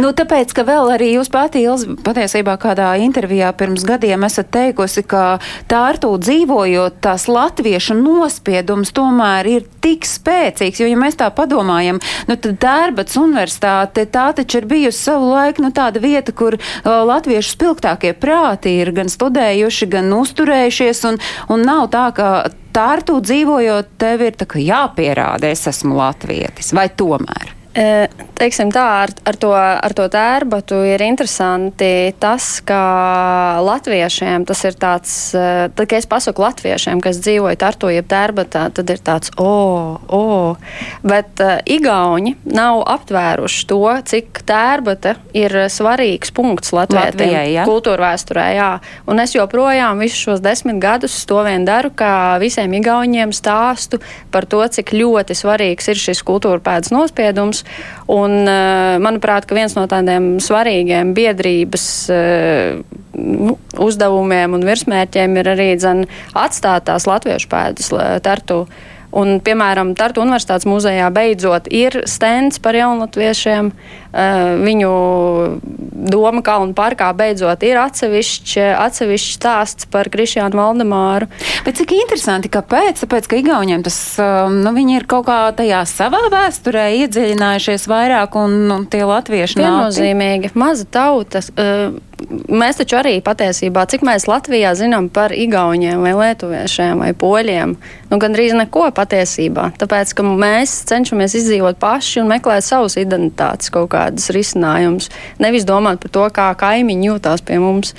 Nu, 0.02 0.10
tāpēc, 0.18 0.52
ka 0.58 0.66
vēl 0.68 0.90
arī 0.98 1.14
jūs 1.14 1.30
pati, 1.32 1.62
Ilz, 1.64 1.86
patiesībā 2.04 2.58
kādā 2.60 2.90
intervijā 3.00 3.54
pirms 3.56 3.86
gadiem 3.88 4.26
esat 4.28 4.50
teikusi, 4.52 5.06
ka 5.08 5.38
Tartu 5.72 6.12
dzīvojot 6.18 6.98
tās 7.06 7.30
latviešu 7.32 7.96
nos 8.02 8.31
nospiedums 8.32 8.94
tomēr 8.96 9.48
ir 9.50 9.66
tik 9.84 10.06
spēcīgs, 10.08 10.80
jo, 10.80 10.88
ja 10.88 10.98
mēs 11.00 11.18
tā 11.20 11.28
padomājam, 11.36 12.00
nu 12.30 12.38
tad 12.40 12.60
Dērbats 12.62 13.20
universitāte 13.20 14.06
tā 14.08 14.30
taču 14.38 14.62
ir 14.62 14.68
bijusi 14.72 15.10
savu 15.10 15.34
laiku 15.34 15.66
nu, 15.66 15.72
tāda 15.76 16.00
vieta, 16.00 16.32
kur 16.32 16.56
uh, 16.56 17.04
latviešu 17.08 17.56
spilgtākie 17.58 18.14
prāti 18.16 18.78
ir 18.80 18.94
gan 18.96 19.12
studējuši, 19.12 19.92
gan 19.92 20.12
uzturējušies, 20.16 21.06
un, 21.12 21.22
un 21.52 21.66
nav 21.68 21.90
tā, 21.92 22.08
ka 22.16 22.34
Tārtu 22.72 23.18
dzīvojot, 23.20 23.98
tev 24.00 24.22
ir 24.24 24.38
jāpierāda, 24.40 25.52
es 25.52 25.68
esmu 25.68 25.98
latvietis, 25.98 26.72
vai 26.72 26.88
tomēr? 26.88 27.61
Teiksim 27.72 28.68
tā, 28.74 28.84
ar, 29.06 29.12
ar, 29.24 29.38
to, 29.40 29.52
ar 29.56 29.94
to 29.96 30.04
tērbatu 30.12 30.82
ir 30.92 31.00
interesanti 31.06 32.12
tas, 32.20 32.58
ka 32.68 32.80
latviešiem 33.64 34.44
tas 34.50 34.64
ir 34.68 34.76
tāds, 34.76 35.14
tad, 35.32 35.78
kad 35.78 35.96
es 36.02 36.08
pasaku 36.10 36.44
latviešiem, 36.44 37.00
kas 37.04 37.22
dzīvoja 37.24 37.56
Tartu, 37.62 37.92
jeb 37.94 38.10
tērbatā, 38.12 38.66
tad 38.76 38.92
ir 38.92 39.00
tāds, 39.06 39.32
o, 39.40 39.46
oh, 39.48 40.02
o, 40.04 40.20
oh. 40.20 40.82
bet 41.08 41.40
uh, 41.40 41.62
igauņi 41.64 42.34
nav 42.52 42.82
aptvēruši 42.92 43.64
to, 43.70 43.80
cik 44.10 44.42
tērbata 44.50 45.16
ir 45.38 45.56
svarīgs 45.72 46.34
punkts 46.36 46.74
Latvijai, 46.76 47.46
ja? 47.54 47.64
kultūra 47.70 48.10
vēsturē, 48.10 48.48
jā. 48.58 48.72
Un 49.08 49.24
es 49.24 49.38
joprojām 49.38 50.02
visus 50.04 50.20
šos 50.26 50.44
desmit 50.44 50.82
gadus 50.84 51.16
to 51.30 51.40
vien 51.48 51.64
daru, 51.70 51.94
kā 51.96 52.36
visiem 52.42 52.76
igauņiem 52.82 53.32
stāstu 53.36 54.02
par 54.34 54.50
to, 54.50 54.60
cik 54.68 54.92
ļoti 54.98 55.40
svarīgs 55.40 55.92
ir 55.94 56.04
šis 56.10 56.26
kultūra 56.28 56.60
pēdas 56.64 56.92
nospiedums 56.92 57.61
jautājums. 57.62 58.08
Un, 58.08 58.48
eh, 58.48 59.00
manuprāt, 59.00 59.50
viens 59.50 59.76
no 59.76 59.88
tādiem 59.88 60.40
svarīgiem 60.40 61.14
biedrības 61.14 62.10
eh, 62.10 62.82
nu, 63.14 63.58
uzdevumiem 63.78 64.54
un 64.54 64.62
virsmērķiem 64.62 65.38
ir 65.38 65.46
arī 65.46 65.78
dzen, 65.78 66.08
atstāt 66.34 66.86
tās 66.86 67.08
latviešu 67.08 67.48
pēdas 67.48 67.92
tartu. 68.22 68.68
Un, 69.12 69.40
piemēram, 69.44 69.92
Tartu 70.00 70.24
Universitātes 70.24 70.68
muzejā 70.70 71.10
beidzot 71.12 71.68
ir 71.68 72.02
stends 72.08 72.62
par 72.64 72.78
jaunatviešiem. 72.80 73.72
Eh, 74.12 74.54
viņu 74.60 74.92
Doma 76.12 76.42
Kalnu 76.44 76.76
parkā 76.76 77.12
beidzot 77.16 77.64
ir 77.64 77.80
atsevišķs 77.80 78.56
atsevišķ 78.82 79.34
stāsts 79.38 79.88
par 79.92 80.10
Krišjānu 80.12 80.58
Valdemāru. 80.60 81.30
Bet 81.66 81.80
cik 81.80 81.94
interesanti, 81.96 82.52
kāpēc? 82.52 83.04
Tāpēc, 83.04 83.28
ka 83.28 83.40
Igauniem 83.40 83.84
tas, 83.86 83.98
um, 84.20 84.62
nu, 84.66 84.74
viņi 84.76 85.00
ir 85.00 85.08
kaut 85.10 85.28
kā 85.30 85.40
tajā 85.56 85.84
savā 85.90 86.24
vēsturē 86.32 86.90
iedziļinājušies 87.04 87.88
vairāk 87.92 88.36
un 88.40 88.58
nu, 88.70 88.80
tie 88.92 89.04
latvieši. 89.08 89.60
Viennozīmīgi, 89.62 90.54
maza 90.60 90.88
tauta. 90.92 91.44
Uh, 91.56 92.00
mēs 92.52 92.80
taču 92.80 92.98
arī 93.00 93.14
patiesībā, 93.24 93.84
cik 93.90 94.04
mēs 94.06 94.28
Latvijā 94.30 94.74
zinām 94.78 95.10
par 95.14 95.34
Igauniem 95.36 96.04
vai 96.04 96.14
Lietuviešiem 96.18 97.02
vai 97.04 97.12
Poļiem, 97.18 97.76
nu 98.12 98.20
gandrīz 98.22 98.54
neko 98.58 98.88
patiesībā. 98.98 99.72
Tāpēc, 99.82 100.14
ka 100.18 100.26
mēs 100.28 100.76
cenšamies 100.92 101.36
izdzīvot 101.42 101.80
paši 101.82 102.22
un 102.24 102.32
meklēt 102.32 102.66
savus 102.68 102.98
identitātes 103.02 103.74
kaut 103.74 103.92
kādas 103.96 104.30
risinājumus. 104.36 105.12
Nevis 105.42 105.68
domāt 105.68 106.04
par 106.04 106.14
to, 106.16 106.28
kā 106.36 106.48
kaimiņi 106.62 107.12
jūtās 107.12 107.46
pie 107.48 107.60
mums. 107.64 107.96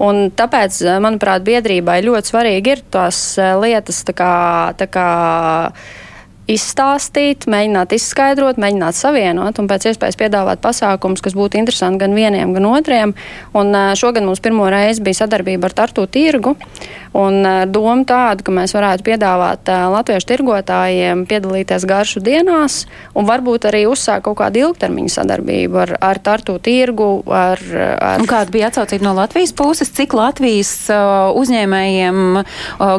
Un 0.00 0.28
tāpēc, 0.32 0.82
manuprāt, 1.04 1.44
biedrībai 1.46 2.00
ļoti 2.06 2.32
svarīgi 2.32 2.76
ir 2.76 2.84
tās 2.92 3.22
eh, 3.38 3.54
lietas 3.60 4.04
tā 4.08 4.16
kā. 4.16 4.34
Tā 4.80 4.88
kā 4.90 5.08
izstāstīt, 6.50 7.46
mēģināt 7.50 7.94
izskaidrot, 7.96 8.60
mēģināt 8.60 8.98
savienot 8.98 9.60
un 9.62 9.68
pēc 9.70 9.90
iespējas 9.92 10.18
piedāvāt 10.20 10.62
pasākumus, 10.64 11.22
kas 11.24 11.36
būtu 11.38 11.60
interesanti 11.60 12.02
gan 12.02 12.16
vieniem, 12.16 12.54
gan 12.56 12.66
otriem. 12.70 13.14
Un 13.56 13.74
šogad 13.98 14.26
mums 14.26 14.42
pirmo 14.42 14.66
reizi 14.72 15.04
bija 15.04 15.22
sadarbība 15.22 15.70
ar 15.70 15.76
Tartu 15.80 16.06
tirgu. 16.10 16.56
Un 17.16 17.42
doma 17.66 18.04
tāda, 18.06 18.44
ka 18.46 18.52
mēs 18.54 18.70
varētu 18.76 19.02
piedāvāt 19.08 19.66
latviešu 19.66 20.28
tirgotājiem 20.30 21.24
piedalīties 21.26 21.86
garšu 21.90 22.22
dienās 22.22 22.84
un 23.18 23.26
varbūt 23.26 23.66
arī 23.66 23.80
uzsākt 23.90 24.28
kaut 24.28 24.38
kādu 24.38 24.62
ilgtermiņa 24.62 25.14
sadarbību 25.16 25.80
ar, 25.82 25.94
ar 26.06 26.20
tartu 26.22 26.54
tirgu. 26.62 27.08
Ar, 27.26 27.58
ar... 27.98 28.22
Un 28.22 28.30
kāda 28.30 28.54
bija 28.54 28.70
atsaucība 28.70 29.08
no 29.08 29.16
Latvijas 29.18 29.54
puses? 29.58 29.90
Cik 29.96 30.14
Latvijas 30.14 30.72
uzņēmējiem, 31.40 32.20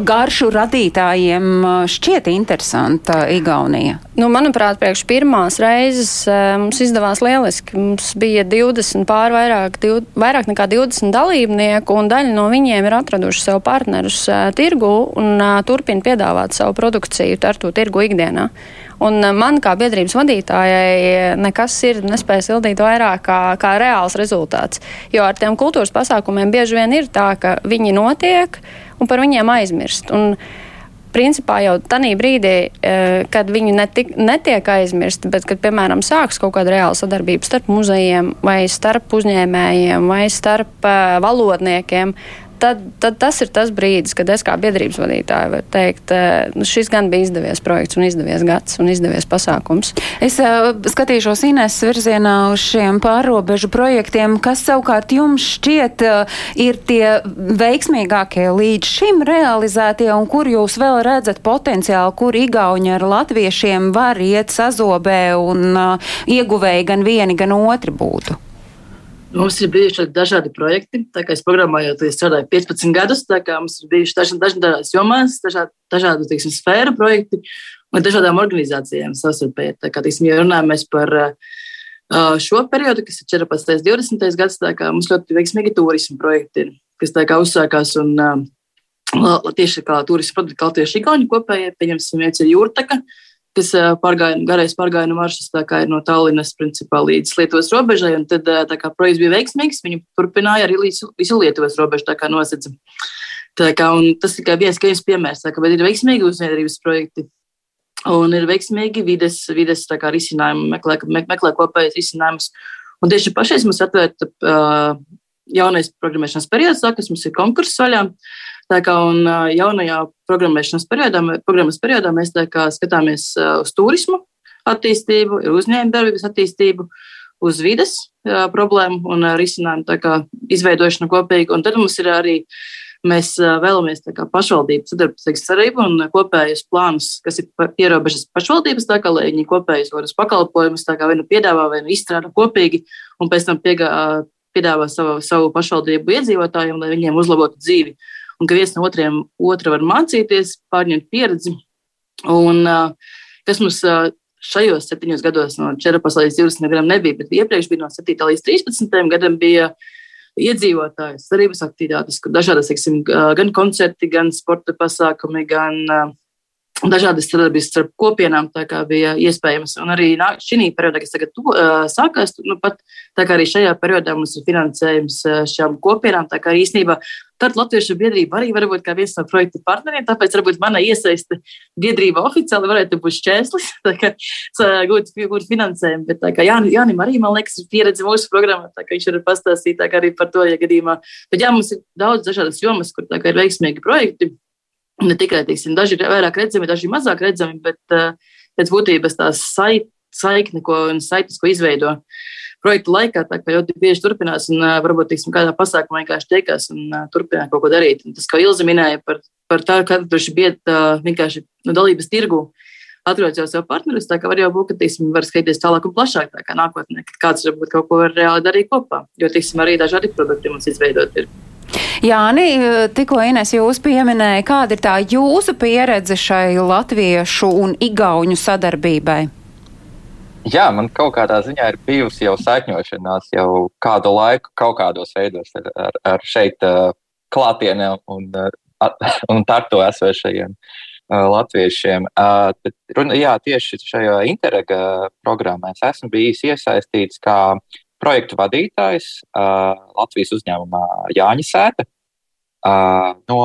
garšu 0.07 0.51
radītājiem 0.57 1.47
šķiet 1.91 2.27
interesanta 2.33 3.21
Igaunija? 3.41 3.97
Nu, 4.19 4.27
manuprāt, 4.29 4.77
priekš 4.81 5.01
pirmās 5.09 5.57
reizes 5.61 6.11
uh, 6.29 6.55
mums 6.61 6.81
izdevās 6.83 7.23
lieliski. 7.25 7.75
Mums 7.79 8.11
bija 8.19 8.43
20 8.47 9.07
pār 9.09 9.33
vairāk, 9.33 9.79
div, 9.81 10.01
vairāk 10.19 10.49
nekā 10.51 10.67
20 10.71 11.13
dalībnieku, 11.15 11.97
un 11.97 12.11
daļa 12.11 12.35
no 12.35 12.45
viņiem 12.51 12.85
ir 12.87 12.97
atraduši 12.99 13.43
sev 13.47 13.61
partnerus 13.65 14.23
uh, 14.29 14.49
tirgu 14.55 14.91
un 15.17 15.41
uh, 15.41 15.57
turpina 15.65 16.05
piedāvāt 16.05 16.57
savu 16.57 16.77
produkciju 16.77 17.39
ar 17.49 17.59
to 17.61 17.73
tirgu 17.75 18.05
ikdienā. 18.05 18.47
Un 19.01 19.17
uh, 19.23 19.33
man 19.33 19.57
kā 19.63 19.73
biedrības 19.79 20.15
vadītājai 20.19 21.35
nekas 21.41 21.77
ir 21.89 22.03
nespēja 22.05 22.51
sildīt 22.51 22.83
vairāk 22.83 23.25
kā, 23.25 23.41
kā 23.61 23.75
reāls 23.81 24.17
rezultāts. 24.19 24.83
Jo 25.15 25.25
ar 25.25 25.39
tiem 25.39 25.57
kultūras 25.57 25.93
pasākumiem 25.95 26.53
bieži 26.53 26.77
vien 26.77 26.93
ir 26.99 27.09
tā, 27.09 27.31
ka 27.41 27.57
viņi 27.65 27.95
notiek 27.97 28.61
un 29.01 29.09
par 29.09 29.23
viņiem 29.23 29.49
aizmirst. 29.55 30.13
Un, 30.13 30.35
principā 31.13 31.59
jau 31.65 31.77
tajā 31.79 32.15
brīdī, 32.19 32.55
kad 33.33 33.51
viņi 33.51 33.75
netik, 33.75 34.13
netiek 34.17 34.67
aizmirsti, 34.73 35.31
bet, 35.31 35.45
kad, 35.49 35.61
piemēram, 35.63 36.03
sāks 36.05 36.39
kaut 36.41 36.55
kāda 36.55 36.75
reāla 36.75 36.97
sadarbība 36.97 37.47
starp 37.47 37.69
muzejiem, 37.71 38.33
vai 38.45 38.63
starp 38.71 39.13
uzņēmējiem, 39.17 40.07
vai 40.11 40.25
starp 40.33 40.87
valodniekiem, 41.23 42.15
tad, 42.61 42.81
tad 43.01 43.17
tas 43.21 43.41
ir 43.43 43.49
tas 43.53 43.71
brīdis, 43.73 44.13
kad 44.17 44.29
es 44.31 44.43
kā 44.45 44.55
biedrības 44.61 44.99
vadītāja 45.01 45.49
varu 45.55 45.67
teikt, 45.73 46.13
eh, 46.13 46.51
nu, 46.55 46.65
šis 46.67 46.91
gan 46.93 47.09
bija 47.11 47.27
izdevies 47.27 47.63
projekts 47.63 47.97
un 47.97 48.05
izdevies 48.05 48.45
gads 48.47 48.77
un 48.81 48.91
izdevies 48.91 49.27
pasākums. 49.29 49.93
Es 50.21 50.37
uh, 50.41 50.71
skatīšos 50.93 51.43
Inês 51.49 51.79
virzienā 51.85 52.35
uz 52.53 52.61
šiem 52.63 53.01
pārobežu 53.03 53.71
projektiem, 53.73 54.37
kas 54.43 54.63
savukārt 54.67 55.13
jums 55.15 55.45
šķiet 55.57 56.05
uh, 56.05 56.37
ir 56.59 56.77
tie 56.87 57.17
veiksmīgākie 57.61 58.47
līdz 58.57 58.93
šim 58.99 59.25
realizētie 59.27 60.11
un 60.13 60.29
kur 60.29 60.49
jūs 60.49 60.77
vēl 60.81 61.01
redzat 61.07 61.41
potenciālu, 61.45 62.13
kur 62.17 62.37
Igauņi 62.37 62.95
ar 62.97 63.07
latviešiem 63.15 63.91
var 63.95 64.21
iet 64.21 64.53
sazobē 64.53 65.23
un 65.39 65.67
uh, 65.73 66.13
ieguvēji 66.29 66.87
gan 66.93 67.05
vieni, 67.07 67.37
gan 67.39 67.55
otri 67.57 67.93
būtu. 67.95 68.50
Mums 69.31 69.61
ir 69.63 69.69
bijuši 69.71 70.09
dažādi 70.11 70.49
projekti. 70.51 71.05
Tā 71.15 71.21
kā 71.23 71.31
es 71.37 71.43
programmēju, 71.45 71.93
jau 72.03 72.11
strādāju 72.11 72.49
15 72.51 72.91
gadus, 72.95 73.21
mums 73.47 73.77
ir 73.79 73.91
bijuši 73.93 74.37
dažādās 74.41 74.91
jomās, 74.91 75.37
dažādi, 75.45 75.71
dažādu 75.93 76.27
teiksim, 76.27 76.51
sfēru 76.51 76.91
projekti 76.97 77.39
un 77.95 78.03
dažādām 78.03 78.41
organizācijām 78.43 79.15
savstarpēji. 79.15 79.77
Tā 79.79 79.91
kā 79.93 80.03
teiksim, 80.03 80.27
ja 80.27 80.41
runājam 80.41 80.75
par 80.91 81.13
uh, 81.15 82.35
šo 82.43 82.65
periodu, 82.71 83.05
kas 83.07 83.21
ir 83.23 83.29
14. 83.37 83.79
un 83.79 84.03
20. 84.03 84.37
gads, 84.41 84.59
kā 84.59 84.91
mums 84.91 85.07
ļoti 85.11 85.39
veiksmīgi 85.39 85.75
turismu 85.79 86.19
projekti 86.19 86.65
ir, 86.65 86.75
kas 86.99 87.15
tā 87.15 87.23
kā 87.29 87.39
uzsākās 87.39 87.95
un 88.03 88.11
uh, 88.19 89.51
tieši 89.55 89.87
kā 89.87 90.03
turismu 90.07 90.41
produkti, 90.41 90.59
kā 90.59 90.73
tieši 90.75 90.99
Igauni 90.99 91.31
kopējie, 91.31 91.71
pieņemsim, 91.79 92.19
viens 92.19 92.43
ir 92.43 92.51
jūrtaka 92.51 92.99
kas 93.57 93.71
pārgāja, 94.01 94.39
garais 94.47 94.73
pārgājienu 94.77 95.17
maršruts 95.17 95.51
ir 95.53 95.89
no 95.91 95.99
Tallinas 96.05 96.53
principā, 96.57 97.01
līdz 97.03 97.33
Lietuvas 97.39 97.71
robežai. 97.73 98.13
Tad 98.29 98.47
kā, 98.79 98.91
projekts 98.95 99.19
bija 99.21 99.33
veiksmīgs, 99.35 99.83
viņi 99.83 100.01
turpināja 100.17 100.67
arī 100.67 100.79
līdz 100.85 101.11
visu 101.19 101.39
Lietuvas 101.41 101.77
robežu 101.79 102.07
nosedz. 102.31 102.71
Kā, 103.59 103.89
tas 104.23 104.37
tikai 104.37 104.55
viens, 104.57 104.79
viens 104.79 105.03
piemērs, 105.03 105.43
kā, 105.43 105.63
bet 105.63 105.75
ir 105.75 105.83
veiksmīgi 105.83 106.27
uzņēmības 106.27 106.77
projekti. 106.83 107.27
Un 108.09 108.31
ir 108.33 108.47
veiksmīgi 108.49 109.03
vides, 109.05 109.43
vides 109.53 109.83
kā, 109.91 110.13
risinājumi, 110.13 110.69
meklē, 110.71 110.97
meklē 111.27 111.51
kopējas 111.57 111.97
risinājumus. 111.99 112.49
Un 113.01 113.11
tieši 113.11 113.33
pašais 113.35 113.65
mums 113.67 113.81
atvērta 113.83 114.29
uh, 114.29 114.95
jaunais 115.51 115.91
programmēšanas 116.01 116.47
periods, 116.49 116.81
kas 116.81 117.11
mums 117.11 117.27
ir 117.27 117.35
konkurss 117.35 117.77
vaļā. 117.81 118.07
Uh, 118.07 118.50
Tā 118.71 118.79
kā 118.85 118.93
un 119.03 119.25
jaunajā 119.51 119.97
programmēšanas 120.31 120.85
periodā, 120.87 121.19
programmas 121.43 121.79
periodā 121.81 122.13
mēs 122.15 122.31
skatāmies 122.77 123.33
uz 123.35 123.73
turismu 123.75 124.21
attīstību, 124.69 125.41
uzņēmējdarbības 125.51 126.23
attīstību, 126.29 126.85
uz 127.41 127.59
vides 127.65 127.97
problēmu 128.53 129.01
un 129.11 129.25
risinājumu 129.41 130.21
izveidošanu 130.53 131.09
kopīgi. 131.11 131.51
Un 131.51 131.65
tad 131.65 131.75
mums 131.79 131.97
ir 131.99 132.11
arī 132.13 132.35
mēs 133.07 133.33
vēlamies 133.41 134.05
kā, 134.05 134.27
pašvaldību 134.29 134.87
sadarbību 135.17 135.83
un 135.83 136.05
kopējus 136.13 136.63
plānus, 136.69 137.15
kas 137.25 137.41
ir 137.41 137.49
ierobežas 137.81 138.27
pašvaldības, 138.31 138.87
kā 138.87 139.11
lai 139.11 139.31
viņi 139.31 139.47
kopējus 139.49 139.91
varas 139.95 140.15
pakalpojumus 140.15 140.85
vai 140.87 141.17
nu 141.17 141.25
piedāvā, 141.27 141.67
vai 141.73 141.81
nu 141.81 141.91
izstrādā 141.91 142.31
kopīgi, 142.31 142.85
un 143.19 143.33
pēc 143.33 143.49
tam 143.49 143.59
piegā, 143.59 143.91
piedāvā 144.55 144.87
savu, 144.91 145.19
savu 145.25 145.51
pašvaldību 145.55 146.19
iedzīvotājiem, 146.19 146.77
lai 146.77 146.93
viņiem 146.93 147.17
uzlabotu 147.17 147.57
dzīvi 147.57 147.97
un 148.41 148.49
ka 148.49 148.57
viens 148.57 148.73
no 148.75 148.85
otriem 148.87 149.21
otra 149.37 149.75
var 149.75 149.85
mācīties, 149.85 150.57
pārņemt 150.73 151.07
pieredzi. 151.13 151.53
Un, 152.29 152.65
kas 153.47 153.61
mums 153.61 153.79
šajos 154.41 154.89
septiņos 154.89 155.21
gados, 155.21 155.57
no 155.61 155.75
14 155.77 156.25
līdz 156.25 156.39
20 156.41 156.71
gadiem, 156.71 156.89
nebija, 156.89 157.17
bet 157.19 157.33
iepriekš 157.37 157.69
bija 157.69 157.83
no 157.83 157.91
7 157.93 158.29
līdz 158.31 158.45
13 158.47 159.11
gadam, 159.11 159.37
bija 159.41 159.71
iedzīvotāju 160.41 161.19
sarības 161.21 161.61
aktivitātes, 161.65 162.17
kur 162.23 162.33
dažādas, 162.33 162.71
teiksim, 162.71 163.01
gan 163.05 163.51
koncerti, 163.53 164.09
gan 164.09 164.31
sporta 164.33 164.73
pasākumi, 164.77 165.43
gan 165.45 166.15
dažādas 166.89 167.27
sadarbības 167.29 167.67
starp 167.69 167.91
kopienām 167.99 168.49
bija 168.89 169.13
iespējamas. 169.19 169.77
Un 169.83 169.93
arī 169.93 170.13
šī 170.41 170.71
periodā, 170.77 171.01
kas 171.03 171.13
tagad 171.13 171.33
tu, 171.35 171.43
uh, 171.51 171.85
sākās, 171.91 172.33
nu, 172.45 172.57
pat 172.61 172.79
tā 173.17 173.25
kā 173.25 173.35
arī 173.37 173.45
šajā 173.45 173.75
periodā 173.81 174.15
mums 174.17 174.37
ir 174.37 174.47
finansējums 174.47 175.21
šām 175.51 175.77
kopienām, 175.83 176.29
tā 176.31 176.41
kā 176.41 176.55
īstenībā 176.57 176.99
tad 177.41 177.57
Latviešu 177.57 177.95
biedrība 177.97 178.39
arī 178.39 178.51
var 178.53 178.67
būt 178.69 178.83
kā 178.85 178.93
viens 178.97 179.13
no 179.17 179.25
projekta 179.29 179.61
partneriem, 179.65 180.05
tāpēc 180.05 180.35
varbūt 180.37 180.59
mana 180.61 180.81
iesaiste 180.83 181.39
biedrība 181.79 182.23
oficiāli 182.29 182.69
varētu 182.69 182.99
būt 183.01 183.17
šķēslis, 183.17 183.69
tā 183.87 183.95
kā 184.01 184.13
gūt, 184.89 185.13
gūt 185.17 185.47
finansējumu, 185.49 186.05
bet 186.09 186.21
tā 186.21 186.33
kā 186.37 186.45
Jāni, 186.45 186.73
Jānim 186.75 187.01
arī, 187.03 187.17
man 187.23 187.35
liekas, 187.37 187.57
ir 187.63 187.69
pieredze 187.71 188.05
mūsu 188.05 188.29
programmā, 188.33 188.69
tā 188.75 188.85
kā 188.85 188.95
viņš 188.95 189.09
var 189.09 189.25
pastāstīt 189.31 189.81
tā 189.81 189.89
kā 189.91 190.01
arī 190.01 190.13
par 190.17 190.29
to, 190.33 190.45
ja 190.47 190.59
gadījumā. 190.61 190.99
Bet 191.33 191.43
jā, 191.43 191.51
mums 191.53 191.73
ir 191.73 191.81
daudz 191.97 192.27
dažādas 192.29 192.61
jomas, 192.61 192.93
kur 192.93 193.09
tā 193.09 193.21
kā 193.21 193.33
ir 193.33 193.41
veiksmīgi 193.41 193.83
projekti 193.83 194.33
ne 195.05 195.17
tikai 195.17 195.43
teiksim, 195.47 195.75
daži 195.77 195.97
ir 195.97 196.05
vairāk 196.11 196.37
redzami, 196.43 196.69
daži 196.69 196.91
mazāk 196.91 197.23
redzami, 197.25 197.59
bet 197.63 197.95
uh, 197.95 198.13
pēc 198.59 198.71
būtības 198.73 199.17
tās 199.19 199.41
sait, 199.53 199.89
saikne, 200.15 200.61
ko 200.65 200.87
un 200.91 200.99
saites, 201.03 201.39
ko 201.39 201.49
izveido 201.49 201.95
projekta 202.61 202.93
laikā, 202.93 203.23
tā 203.29 203.39
kā 203.41 203.55
ļoti 203.55 203.77
bieži 203.81 204.03
turpinās 204.03 204.49
un 204.53 204.61
uh, 204.61 204.77
varbūt 204.83 205.13
teiksim, 205.13 205.33
kādā 205.33 205.53
pasākumā 205.57 206.03
vienkārši 206.03 206.31
tiekās 206.35 206.69
un 206.73 206.87
uh, 206.89 207.05
turpināt 207.13 207.51
kaut 207.53 207.63
ko 207.63 207.71
darīt. 207.73 208.03
Un 208.05 208.17
tas, 208.17 208.27
ko 208.29 208.41
Ilza 208.41 208.67
minēja 208.67 209.01
par, 209.05 209.21
par 209.49 209.65
tā, 209.65 209.81
ka 209.81 210.01
katrs 210.03 210.29
bied 210.35 210.59
uh, 210.69 210.99
vienkārši 211.05 211.45
no 211.67 211.77
dalības 211.77 212.11
tirgu 212.11 212.49
atrodas 213.07 213.39
jau 213.39 213.47
sev 213.49 213.65
partnerus, 213.69 214.05
tā 214.09 214.19
kā 214.21 214.29
var 214.29 214.37
jau 214.37 214.51
būt, 214.53 214.73
ka, 214.73 214.81
teiksim, 214.83 215.09
var 215.15 215.25
skatīties 215.25 215.61
tālāk 215.63 215.87
un 215.89 215.95
plašāk, 215.95 216.29
tā 216.35 216.45
kā 216.45 216.57
nākotnē, 216.57 217.01
kad 217.07 217.23
kāds 217.25 217.47
varbūt 217.49 217.73
kaut 217.73 217.89
ko 217.89 218.03
var 218.03 218.13
reāli 218.13 218.45
darīt 218.45 218.69
kopā, 218.69 219.07
jo, 219.17 219.31
teiksim, 219.31 219.63
arī 219.63 219.79
dažādi 219.81 220.13
produkti 220.13 220.53
mums 220.53 220.69
izveidot 220.69 221.17
ir. 221.17 221.31
Jāni, 222.01 222.47
tikko 222.97 223.19
Ines 223.21 223.53
jūs 223.53 223.77
pieminēja, 223.83 224.41
kāda 224.47 224.75
ir 224.75 224.81
tā 224.81 224.95
jūsu 225.03 225.53
pieredze 225.59 226.17
šai 226.17 226.55
latviešu 226.57 227.51
un 227.61 227.75
igauņu 227.77 228.37
sadarbībai? 228.39 229.21
Jā, 230.49 230.65
man 230.73 230.87
kaut 230.89 231.13
kādā 231.19 231.37
ziņā 231.45 231.67
ir 231.69 231.77
bijusi 231.85 232.25
jau 232.25 232.33
saikņošanās 232.41 233.29
jau 233.35 233.67
kādu 233.83 234.15
laiku, 234.15 234.49
kaut 234.57 234.79
kādos 234.79 235.13
veidos 235.13 235.53
ar, 235.59 235.67
ar, 235.77 235.99
ar 236.15 236.25
šeit 236.25 236.65
uh, 236.65 236.95
klātienē 237.33 237.91
un, 238.09 238.25
uh, 238.33 238.89
un 239.33 239.45
tartu 239.45 239.83
esošajiem 239.85 240.55
uh, 240.55 241.27
latviešiem. 241.35 242.09
Uh, 242.17 242.49
bet, 242.65 242.73
runa, 242.97 243.19
jā, 243.19 243.35
tieši 243.45 243.83
šajā 243.85 244.17
interrega 244.31 245.11
programmā 245.21 245.75
es 245.75 245.85
esmu 245.91 246.09
bijis 246.09 246.41
iesaistīts 246.49 247.21
kā 247.21 247.37
projektu 248.01 248.37
vadītājs 248.39 249.09
Latvijas 249.37 250.33
uzņēmumā 250.37 250.85
Jāņa 251.15 251.45
Sēta. 251.47 251.85
No 253.29 253.37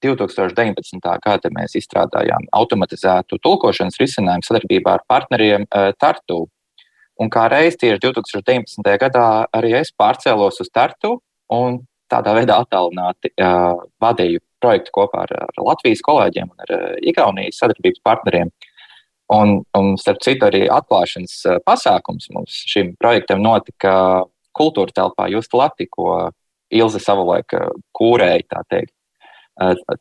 2019. 0.00 1.10
gada 1.24 1.50
mēs 1.52 1.76
izstrādājām 1.76 2.48
automatizētu 2.56 3.36
tulkošanas 3.44 4.00
risinājumu 4.00 4.48
sadarbībā 4.48 4.96
ar 4.96 5.04
partneriem 5.08 5.68
Tartu. 6.00 6.46
Un 7.20 7.28
kā 7.28 7.44
reiz 7.52 7.76
tieši 7.76 8.00
2019. 8.06 8.96
gadā 9.02 9.26
arī 9.52 9.74
es 9.82 9.92
pārcēlos 9.92 10.62
uz 10.64 10.72
Tartu 10.72 11.18
un 11.52 11.82
tādā 12.10 12.34
veidā 12.36 12.58
attālināti 12.62 13.32
uh, 13.36 13.82
vadīju 14.02 14.42
projektu 14.60 14.94
kopā 14.96 15.24
ar, 15.26 15.34
ar 15.46 15.62
Latvijas 15.64 16.02
kolēģiem 16.06 16.50
un 16.50 16.64
ar 16.64 16.74
uh, 16.76 16.96
Igaunijas 17.12 17.60
sadarbības 17.62 18.02
partneriem. 18.06 18.50
Un, 19.30 19.60
un, 19.78 19.92
starp 20.00 20.18
citu, 20.24 20.48
arī 20.48 20.64
atklāšanas 20.66 21.62
pasākums 21.62 22.26
mums 22.34 22.64
šim 22.66 22.96
projektam 22.98 23.42
notika 23.44 23.92
kultūra 24.56 24.90
telpā 24.90 25.28
Justa 25.30 25.60
Lati, 25.60 25.86
ko 25.86 26.32
Ilze 26.70 26.98
savulaik 27.02 27.54
kūrēja, 27.94 28.42
tā 28.50 28.64
teikt. 28.70 28.94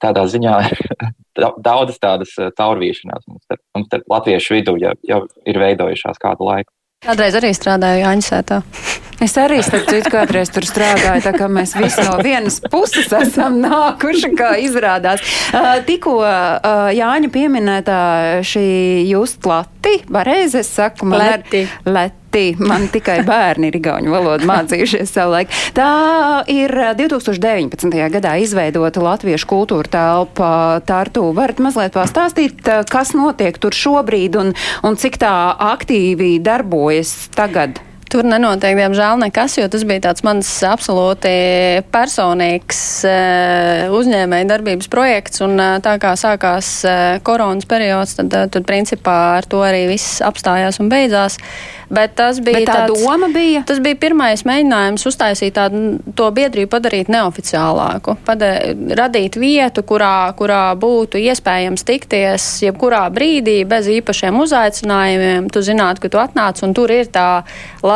tādā 0.02 0.26
ziņā 0.30 0.56
daudzas 1.70 2.02
tādas 2.02 2.34
taurvīšanās 2.58 3.26
mums 3.28 3.44
starp, 3.46 3.62
mums 3.76 3.90
starp 3.90 4.14
latviešu 4.18 4.58
vidū 4.58 4.78
jau, 4.82 4.94
jau 5.06 5.24
ir 5.46 5.62
veidojušās 5.62 6.22
kādu 6.22 6.50
laiku. 6.50 6.72
Kādreiz 7.06 7.38
arī 7.38 7.54
strādāju 7.56 8.02
Jāņasētā. 8.04 8.64
Es 9.20 9.34
arī, 9.36 9.58
starp 9.60 9.90
citu, 9.92 10.12
kādreiz 10.14 10.48
tur 10.54 10.64
strādāju, 10.64 11.20
tā 11.26 11.34
kā 11.36 11.50
mēs 11.52 11.74
visi 11.76 12.06
no 12.08 12.16
vienas 12.24 12.62
puses 12.72 13.10
esam 13.12 13.58
nākuši, 13.60 14.30
kā 14.40 14.54
izrādās. 14.64 15.20
Tikko 15.88 16.14
Jāņa 16.96 17.32
pieminētā 17.34 17.98
šī 18.48 18.64
just 19.10 19.44
lati, 19.50 19.98
pareizi 20.08 20.62
es 20.62 20.72
saku, 20.72 21.10
man 21.12 21.20
Leti. 21.20 21.66
ar 21.68 21.92
leti. 21.98 22.46
Man 22.62 22.88
tikai 22.94 23.18
bērni 23.28 23.72
ir 23.72 23.80
igauņu 23.82 24.14
valodu 24.14 24.48
mācījušies 24.48 25.12
savulaik. 25.12 25.52
Tā 25.76 25.90
ir 26.48 26.72
2019. 27.02 28.00
gadā 28.14 28.38
izveidota 28.40 29.04
Latviešu 29.04 29.50
kultūra 29.50 29.92
telpa 29.98 30.54
Tartu. 30.88 31.26
Varat 31.36 31.60
mazliet 31.60 31.98
pastāstīt, 31.98 32.64
kas 32.88 33.12
notiek 33.18 33.60
tur 33.60 33.76
šobrīd 33.76 34.40
un, 34.40 34.56
un 34.86 35.00
cik 35.02 35.20
tā 35.26 35.36
aktīvi 35.74 36.38
darbojas 36.46 37.34
tagad? 37.36 37.82
Tur 38.10 38.26
nenotiek, 38.26 38.74
diemžēl, 38.74 39.20
nekas, 39.22 39.60
jo 39.60 39.68
tas 39.70 39.84
bija 39.86 40.08
tāds 40.08 40.24
mans 40.26 40.48
absolūti 40.66 41.30
personīgs 41.94 42.80
uh, 43.06 43.94
uzņēmēja 43.94 44.48
darbības 44.50 44.90
projekts. 44.90 45.44
Un, 45.46 45.54
uh, 45.62 45.78
tā 45.86 45.94
kā 46.02 46.16
sākās 46.18 46.72
uh, 46.90 47.20
koronas 47.22 47.70
periods, 47.70 48.16
tad, 48.18 48.34
tad 48.50 48.66
principā 48.66 49.18
ar 49.38 49.50
to 49.50 49.62
arī 49.66 49.86
viss 49.92 50.24
apstājās 50.26 50.82
un 50.82 50.90
beidzās. 50.90 51.38
Bet 51.90 52.14
tas 52.18 52.38
bija 52.42 52.60
Bet 52.60 52.68
tā 52.70 52.74
tāds, 52.84 53.02
doma 53.02 53.30
bija? 53.34 53.64
Tas 53.66 53.80
bija 53.82 53.98
pirmais 53.98 54.44
mēģinājums 54.46 55.06
uztaisīt 55.10 55.56
tādu 55.58 55.98
to 56.18 56.28
biedrību 56.34 56.70
padarīt 56.70 57.10
neoficiālāku, 57.10 58.14
pada, 58.28 58.52
radīt 59.00 59.40
vietu, 59.42 59.82
kurā, 59.90 60.30
kurā 60.38 60.76
būtu 60.78 61.18
iespējams 61.18 61.86
tikties 61.90 62.48
jebkurā 62.68 63.08
brīdī 63.14 63.64
bez 63.70 63.90
īpašiem 63.90 64.38
uzaicinājumiem. 64.38 65.50
Tu 65.54 65.66
zinātu, 65.66 66.06
ka 66.06 66.14
tu 66.14 66.22
atnāc 66.22 66.62
un 66.66 66.78
tur 66.78 66.94
ir 66.94 67.10
tā 67.10 67.30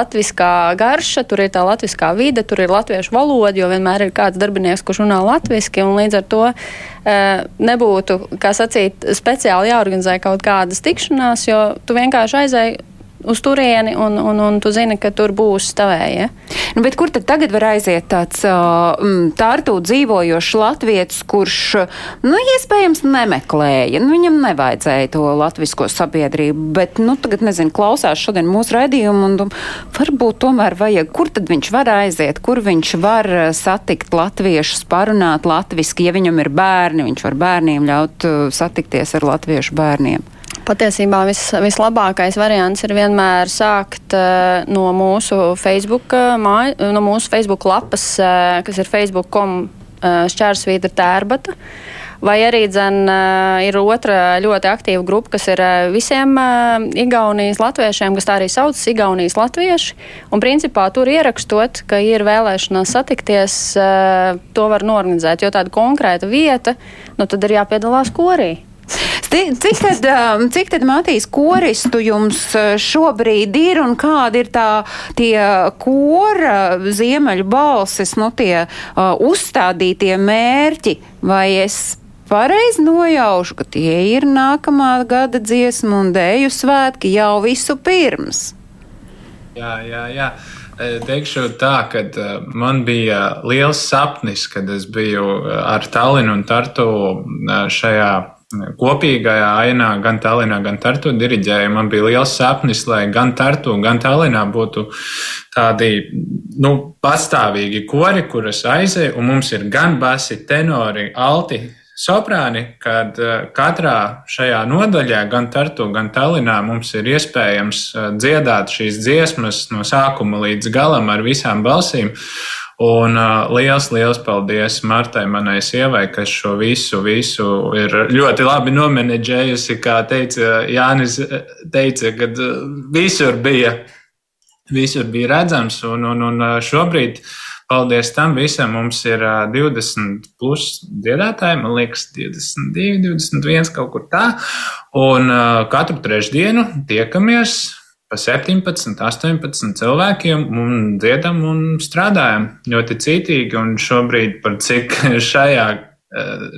latviskā 0.03 0.75
garša, 0.79 1.23
tur 1.27 1.43
ir 1.43 1.51
tā 1.53 1.63
latviskā 1.65 2.11
vide, 2.17 2.43
tur 2.43 2.63
ir 2.63 2.71
latviešu 2.73 3.15
valoda, 3.15 3.55
jo 3.57 3.69
vienmēr 3.71 4.07
ir 4.07 4.15
kāds 4.15 4.39
darbinieks, 4.41 4.83
kurš 4.85 5.03
runā 5.05 5.21
latviski, 5.23 5.83
un 5.85 5.95
līdz 5.97 6.19
ar 6.19 6.25
to 6.29 6.43
e, 6.51 7.17
nebūtu, 7.63 8.19
kā 8.43 8.53
sacīt, 8.55 9.07
speciāli 9.15 9.71
jāorganizē 9.71 10.19
kaut 10.23 10.43
kādas 10.45 10.83
tikšanās, 10.83 11.47
jo 11.47 11.61
tu 11.87 11.95
vienkārši 11.97 12.41
aizēji 12.43 12.81
uz 13.23 13.41
turieni, 13.43 13.95
un, 13.95 14.17
un, 14.19 14.39
un 14.39 14.59
tu 14.63 14.71
zini, 14.73 14.97
ka 15.01 15.11
tur 15.15 15.33
būs 15.35 15.71
tavējie. 15.77 16.27
Ja? 16.27 16.29
Nu, 16.75 16.83
bet 16.85 16.97
kur 16.99 17.11
tad 17.13 17.25
tagad 17.29 17.53
var 17.53 17.67
aiziet 17.73 18.07
tāds 18.11 18.41
uh, 18.47 18.97
tārtū 19.37 19.75
dzīvojošs 19.85 20.51
latvietis, 20.59 21.21
kurš, 21.29 21.59
nu, 22.25 22.39
iespējams 22.55 23.03
nemeklēja, 23.05 24.01
nu, 24.03 24.11
viņam 24.13 24.39
nevajadzēja 24.43 25.11
to 25.13 25.25
latvisko 25.39 25.87
sabiedrību, 25.91 26.67
bet, 26.75 27.01
nu, 27.03 27.15
tagad, 27.19 27.45
nezinu, 27.45 27.73
klausās 27.75 28.21
šodien 28.21 28.49
mūsu 28.49 28.77
raidījumu, 28.77 29.29
un 29.29 29.53
varbūt 29.97 30.41
tomēr 30.43 30.77
vajag, 30.79 31.11
kur 31.15 31.31
tad 31.33 31.49
viņš 31.51 31.71
var 31.73 31.91
aiziet, 31.93 32.41
kur 32.43 32.63
viņš 32.65 32.95
var 33.03 33.29
satikt 33.57 34.13
latviešus, 34.17 34.85
parunāt 34.89 35.47
latviski, 35.49 36.07
ja 36.07 36.15
viņam 36.15 36.41
ir 36.43 36.51
bērni, 36.53 37.07
viņš 37.09 37.25
var 37.29 37.39
bērniem 37.45 37.89
ļaut 37.89 38.29
satikties 38.53 39.15
ar 39.19 39.29
latviešu 39.33 39.77
bērniem. 39.77 40.32
Patiesībā 40.63 41.25
vis, 41.27 41.41
vislabākais 41.59 42.37
variants 42.39 42.85
ir 42.85 42.93
vienmēr 42.95 43.49
sākt 43.51 44.13
uh, 44.15 44.63
no 44.71 44.85
mūsu 44.95 45.57
Facebook, 45.59 46.15
uh, 46.15 46.37
māj, 46.39 46.77
no 46.95 47.01
mūsu 47.03 47.27
Facebook 47.33 47.67
lapas, 47.67 48.05
uh, 48.23 48.61
kas 48.63 48.79
ir 48.79 48.87
facebook.com 48.87 49.57
uh, 49.65 50.23
šķērsvītra 50.31 50.93
tērbata. 50.95 51.57
Vai 52.23 52.37
arī 52.47 52.61
dzen, 52.71 53.01
ir 53.67 53.75
otra 53.81 54.37
ļoti 54.39 54.69
aktīva 54.71 55.03
grupa, 55.03 55.33
kas 55.33 55.49
ir 55.51 55.59
visiem 55.91 56.37
Igaunijas 56.95 57.59
latviešiem, 57.59 58.15
kas 58.15 58.29
tā 58.29 58.37
arī 58.39 58.47
saucas 58.47 58.87
Igaunijas 58.87 59.35
latvieši. 59.35 59.97
Un 60.31 60.39
principā 60.39 60.87
tur 60.95 61.11
ierakstot, 61.11 61.83
ka 61.83 61.99
ir 61.99 62.23
vēlēšanās 62.23 62.95
satikties, 62.95 63.61
to 63.75 64.71
var 64.71 64.87
norganizēt, 64.87 65.43
jo 65.43 65.51
tāda 65.51 65.75
konkrēta 65.75 66.31
vieta, 66.31 66.77
nu 67.19 67.27
tad 67.27 67.43
ir 67.43 67.59
jāpiedalās 67.59 68.15
korī. 68.15 68.53
Cik 69.33 69.79
tad, 69.79 70.05
um, 70.05 70.45
cik 70.53 70.69
tad 70.69 70.83
Matīs, 70.85 71.25
koristu 71.25 72.01
jums 72.03 72.41
uh, 72.57 72.75
šobrīd 72.77 73.55
ir 73.57 73.81
un 73.81 73.95
kāda 73.99 74.43
ir 74.43 74.51
tā 74.53 74.67
tie 75.17 75.39
kora 75.81 76.77
ziemeļu 76.83 77.47
balsis, 77.49 78.13
nu 78.19 78.29
tie 78.35 78.65
uh, 78.67 79.15
uzstādītie 79.17 80.13
mērķi, 80.21 80.97
vai 81.25 81.47
es 81.63 81.97
pareizi 82.29 82.83
nojaušu, 82.85 83.57
ka 83.59 83.67
tie 83.75 83.95
ir 84.13 84.27
nākamā 84.29 84.95
gada 85.09 85.41
dziesmu 85.41 86.03
un 86.05 86.11
dēļu 86.15 86.51
svētki 86.53 87.13
jau 87.13 87.37
visu 87.43 87.77
pirms? 87.77 88.51
Jā, 89.57 89.77
jā, 89.85 90.03
jā. 90.13 90.29
E, 90.81 90.97
teikšu 91.05 91.51
tā, 91.61 91.75
ka 91.91 92.01
e, 92.01 92.29
man 92.57 92.81
bija 92.87 93.43
liels 93.45 93.83
sapnis, 93.85 94.47
kad 94.49 94.69
es 94.73 94.87
biju 94.89 95.43
ar 95.61 95.85
Tallinu 95.93 96.33
un 96.33 96.41
Tartu 96.49 96.87
e, 97.13 97.59
šajā 97.69 98.09
kopīgajā 98.79 99.49
ainā, 99.65 99.89
gan 100.03 100.19
Tallinā, 100.23 100.59
gan 100.63 100.79
Tartu 100.81 101.13
diriģēju. 101.17 101.69
Man 101.73 101.91
bija 101.91 102.07
liels 102.09 102.35
sapnis, 102.37 102.85
lai 102.89 103.05
gan 103.13 103.33
Tartu, 103.37 103.75
gan 103.83 104.01
Tallinā 104.03 104.43
būtu 104.53 104.87
tādi 105.53 105.91
nu, 106.63 106.73
pastāvīgi 107.03 107.85
kori, 107.89 108.25
kuras 108.29 108.63
aizēju, 108.69 109.15
un 109.17 109.31
mums 109.33 109.53
ir 109.55 109.69
gan 109.73 109.99
basi, 110.01 110.43
tenori, 110.49 111.09
alti, 111.15 111.61
soprāni, 111.93 112.63
kad 112.81 113.17
katrā 113.53 113.97
šajā 114.29 114.63
nodaļā, 114.69 115.23
gan 115.29 115.49
Tartu, 115.53 115.89
gan 115.93 116.09
Tallinā, 116.13 116.57
mums 116.65 116.93
ir 116.97 117.09
iespējams 117.13 117.85
dziedāt 118.17 118.73
šīs 118.73 118.99
dziesmas 119.03 119.67
no 119.73 119.85
sākuma 119.87 120.41
līdz 120.47 120.71
galam 120.73 121.11
ar 121.13 121.23
visām 121.25 121.63
balsīm. 121.65 122.13
Un 122.81 123.17
uh, 123.17 123.51
liels, 123.53 123.91
liels 123.93 124.17
paldies 124.25 124.79
Martai, 124.81 125.27
manai 125.29 125.59
sievai, 125.61 126.07
kas 126.11 126.31
šo 126.31 126.55
visu, 126.57 127.03
visu 127.05 127.45
ir 127.77 127.93
ļoti 128.09 128.47
labi 128.47 128.73
nomenedžējusi. 128.73 129.77
Kā 129.83 129.99
teica 130.09 130.63
Jānis, 130.65 131.19
teica, 131.73 132.13
kad 132.17 132.41
visur 132.95 133.37
bija, 133.45 133.75
visur 134.73 135.05
bija 135.13 135.29
redzams. 135.35 135.83
Un, 135.85 136.07
un, 136.15 136.25
un 136.31 136.47
šobrīd, 136.65 137.21
paldies 137.69 138.09
tam 138.17 138.33
visam, 138.41 138.73
mums 138.73 139.03
ir 139.05 139.21
20 139.53 140.33
plus 140.41 140.81
dziedātāji, 140.89 141.61
man 141.61 141.77
liekas, 141.77 142.07
22, 142.17 142.97
21 143.05 143.69
kaut 143.77 143.93
kur 143.93 144.09
tā. 144.09 144.25
Un 144.97 145.29
uh, 145.29 145.61
katru 145.69 146.01
trešdienu 146.01 146.65
tiekamies 146.89 147.82
pa 148.13 148.19
17, 148.21 148.93
18 149.01 149.73
cilvēkiem 149.79 150.45
un 150.61 150.73
dziedam 151.01 151.41
un 151.49 151.63
strādājam 151.81 152.51
ļoti 152.69 152.99
cītīgi. 153.01 153.57
Un 153.57 153.73
šobrīd, 153.81 154.37
par 154.43 154.59
cik 154.61 154.93
šajā, 155.31 155.65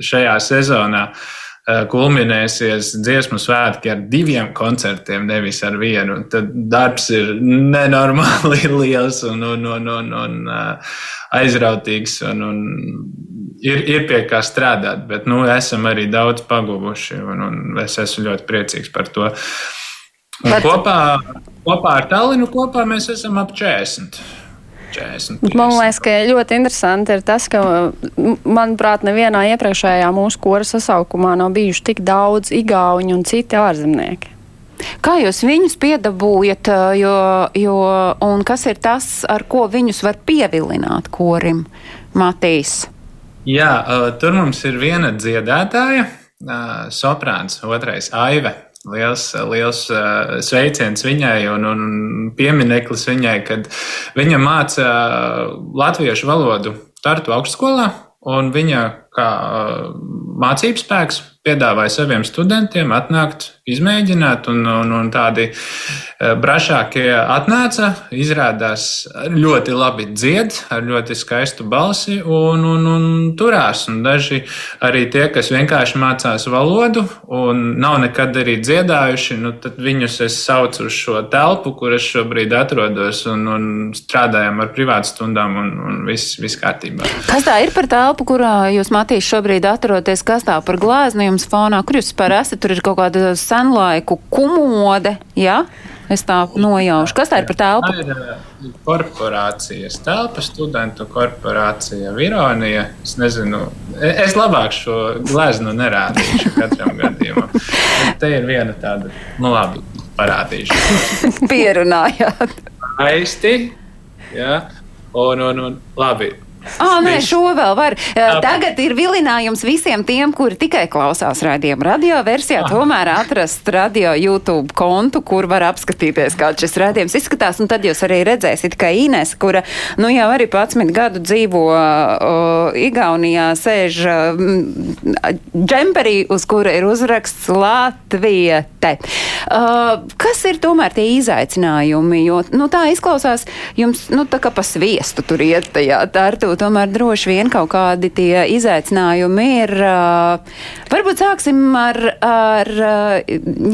šajā 0.04 0.34
sezonā 0.44 1.06
eh, 1.08 1.86
kulminēsies 1.92 2.92
dziesmu 3.00 3.40
svētki 3.40 3.94
ar 3.94 4.02
diviem 4.12 4.50
koncertiem, 4.56 5.24
nevis 5.30 5.62
ar 5.64 5.78
vienu, 5.80 6.18
tad 6.32 6.52
darbs 6.52 7.08
ir 7.16 7.32
nenormāli 7.40 8.68
liels 8.82 9.22
un, 9.24 9.46
un, 9.54 9.64
un, 9.78 9.88
un, 9.94 10.12
un 10.26 10.52
eh, 10.58 10.92
aizrautīgs. 11.40 12.18
Un, 12.34 12.44
un 12.50 12.60
ir, 13.64 13.80
ir 13.96 14.04
pie 14.12 14.26
kā 14.28 14.42
strādāt, 14.44 15.08
bet 15.08 15.24
nu, 15.24 15.40
esam 15.56 15.88
arī 15.88 16.04
daudz 16.12 16.44
paguvuši, 16.52 17.16
un, 17.24 17.48
un 17.48 17.82
es 17.86 17.96
esmu 18.04 18.28
ļoti 18.28 18.48
priecīgs 18.52 18.92
par 18.92 19.08
to. 19.08 19.32
Bet... 20.44 20.64
Kopā, 20.64 20.98
kopā 21.64 21.94
ar 22.02 22.08
Tallinu 22.10 22.48
kopā 22.52 22.84
mēs 22.88 23.08
esam 23.12 23.38
ap 23.40 23.54
40. 23.56 24.20
40 24.96 25.56
man 25.56 25.74
liekas, 25.74 25.98
ka 26.00 26.14
ļoti 26.28 26.56
interesanti 26.60 27.16
ir 27.16 27.24
tas, 27.26 27.48
ka, 27.52 27.60
manuprāt, 28.44 29.04
nevienā 29.06 29.46
iepriekšējā 29.52 30.08
mūsu 30.14 30.40
kora 30.42 30.66
sasaukumā 30.66 31.34
nav 31.40 31.52
bijuši 31.56 31.84
tik 31.90 32.02
daudz 32.06 32.52
igauņu 32.54 33.16
un 33.18 33.24
citi 33.28 33.58
ārzemnieki. 33.60 34.32
Kā 35.04 35.16
jūs 35.22 35.40
viņus 35.46 35.78
piedabūjat, 35.80 36.68
jo, 37.00 37.16
jo, 37.56 37.76
un 38.26 38.44
kas 38.46 38.66
ir 38.68 38.80
tas, 38.82 39.24
ar 39.28 39.46
ko 39.48 39.64
viņus 39.72 40.02
var 40.04 40.20
pievilināt 40.28 41.08
korim, 41.12 41.64
Matīs? 42.16 42.84
Jā, 43.48 43.70
tur 44.20 44.36
mums 44.36 44.60
ir 44.68 44.76
viena 44.80 45.14
dziedātāja, 45.16 46.08
soprāns, 46.92 47.62
otrais 47.64 48.10
Aive. 48.12 48.52
Liels, 48.86 49.22
liels 49.50 49.82
uh, 49.90 50.36
sveiciens 50.46 51.02
viņai 51.02 51.48
un, 51.50 51.64
un 51.66 51.80
piemineklis 52.38 53.06
viņai, 53.08 53.38
kad 53.48 53.70
viņa 54.18 54.38
māca 54.42 54.90
latviešu 55.74 56.28
valodu 56.30 56.76
Tartu 57.02 57.34
augstskolā, 57.34 57.90
un 58.26 58.48
viņa 58.54 58.82
kā 59.16 59.30
mācības 60.42 60.84
spēks 60.86 61.22
piedāvāju 61.46 61.92
saviem 61.94 62.24
studentiem 62.26 62.90
atnākt, 62.94 63.52
izmēģināt, 63.66 64.46
un, 64.50 64.60
un, 64.70 64.92
un 64.94 65.08
tādi 65.14 65.48
brašākie 66.42 67.08
atnāca. 67.18 67.92
Izrādās 68.14 69.06
ļoti 69.30 69.74
labi 69.74 70.06
dzied, 70.12 70.54
ar 70.74 70.84
ļoti 70.86 71.16
skaistu 71.18 71.66
balsi 71.70 72.18
un, 72.22 72.62
un, 72.66 72.86
un 72.90 73.06
turās. 73.38 73.86
Un 73.90 74.00
daži 74.06 74.42
arī 74.86 75.04
tie, 75.12 75.26
kas 75.34 75.50
vienkārši 75.54 76.00
mācās 76.02 76.46
valodu 76.50 77.04
un 77.26 77.62
nav 77.82 77.98
nekad 78.04 78.38
arī 78.42 78.58
dziedājuši, 78.62 79.38
nu, 79.42 79.54
tad 79.62 79.78
viņus 79.82 80.20
es 80.26 80.38
saucu 80.46 80.86
uz 80.86 80.94
šo 80.94 81.24
telpu, 81.30 81.74
kur 81.78 81.94
es 81.94 82.06
šobrīd 82.06 82.54
atrodos, 82.58 83.24
un, 83.30 83.46
un 83.50 83.68
strādājam 83.98 84.62
ar 84.62 84.72
privātstundām, 84.74 85.58
un, 85.62 85.72
un 85.90 86.02
viss, 86.06 86.38
viss 86.42 86.58
kārtībā. 86.62 87.06
Kas 87.26 87.46
tā 87.46 87.58
ir 87.66 87.74
par 87.74 87.90
telpu, 87.90 88.26
kurā 88.34 88.54
jūs, 88.74 88.94
Matīs, 89.06 89.22
šobrīd 89.30 89.62
atrodaties? 89.70 90.24
Kas 90.26 90.42
tā 90.42 90.56
par 90.66 90.80
glāzni 90.82 91.28
jums 91.28 91.44
fonā? 91.46 91.78
Kur 91.86 92.00
jūs 92.00 92.08
par 92.18 92.32
esat? 92.34 92.58
Tur 92.58 92.72
ir 92.74 92.80
kaut 92.82 92.96
kāda 92.98 93.36
senlaiku 93.38 94.16
kumode, 94.34 95.12
jā? 95.38 95.60
Ja? 95.62 95.92
Es 96.10 96.24
tā 96.26 96.40
nojaušu. 96.58 97.14
Kas 97.14 97.30
tā 97.30 97.38
ir 97.38 97.46
par 97.46 97.58
telpu? 97.60 97.90
Tā 97.94 98.02
ir 98.02 98.72
korporācijas 98.86 100.00
telpa, 100.02 100.42
studentu 100.42 101.06
korporācija 101.10 102.10
Vironija. 102.18 102.88
Es 103.06 103.14
nezinu, 103.18 103.60
e, 103.94 104.10
es 104.24 104.34
labāk 104.38 104.74
šo 104.74 104.96
gleznu 105.22 105.74
nerādīšu 105.78 106.56
katram 106.56 106.98
gadījumam. 107.04 107.52
Bet 107.54 108.18
te 108.24 108.32
ir 108.40 108.48
viena 108.50 108.74
tāda, 108.82 109.12
nu 109.38 109.52
labi, 109.54 109.84
parādīšu. 110.18 111.46
Pierunājāt. 111.46 112.58
Aisti, 113.06 113.54
jā, 114.34 114.58
un, 115.14 115.46
un, 115.52 115.62
un 115.68 115.78
labi, 115.94 116.32
Ah, 116.82 116.98
nē, 117.04 117.18
šo 117.24 117.42
vēl 117.56 117.74
var. 117.78 117.96
Tagad 118.44 118.78
ir 118.82 118.94
vilinājums 118.98 119.64
visiem 119.66 120.04
tiem, 120.06 120.32
kuri 120.36 120.58
tikai 120.58 120.86
klausās 120.92 121.42
raidījuma 121.44 121.90
radio 121.92 122.20
versijā, 122.26 122.64
ah. 122.64 122.70
tomēr 122.72 123.10
atrast 123.14 123.68
radio 123.72 124.14
YouTube 124.18 124.74
kontu, 124.76 125.22
kur 125.26 125.48
var 125.50 125.66
apskatīties, 125.70 126.36
kā 126.38 126.52
šis 126.58 126.76
raidījums 126.82 127.16
izskatās. 127.18 127.60
Un 127.62 127.70
tad 127.70 127.86
jūs 127.86 128.02
arī 128.06 128.22
redzēsiet, 128.26 128.76
ka 128.78 128.90
Ines, 128.96 129.34
kura 129.40 129.62
nu 130.00 130.10
jau 130.12 130.28
arī 130.32 130.48
11 130.50 130.92
gadu 130.96 131.22
dzīvo 131.24 131.62
uh, 131.72 132.76
Igaunijā, 132.76 133.50
sēž 133.58 134.00
uh, 134.10 134.42
džemperī, 135.56 136.18
uz 136.32 136.46
kura 136.48 136.74
ir 136.76 136.86
uzraksts 136.88 137.48
Latviete. 137.52 138.96
Uh, 139.46 140.06
kas 140.20 140.42
ir 140.48 140.60
tomēr 140.62 140.94
tie 140.96 141.08
izaicinājumi? 141.16 142.22
Jo 142.26 142.42
nu, 142.54 142.68
tā 142.72 142.86
izklausās 142.92 143.46
jums, 143.78 144.06
nu 144.14 144.26
tā 144.28 144.40
kā 144.42 144.52
pa 144.54 144.64
sviestu 144.66 145.24
tur 145.26 145.42
iet 145.44 145.70
tajā 145.74 146.02
tārtu 146.12 146.55
tomēr 146.60 146.90
droši 146.92 147.30
vien 147.30 147.50
kaut 147.52 147.70
kādi 147.74 148.10
tie 148.14 148.44
izaicinājumi 148.56 149.46
ir. 149.62 149.72
Varbūt 150.92 151.22
sāksim 151.22 151.60
ar, 151.78 151.98
ar 152.24 152.70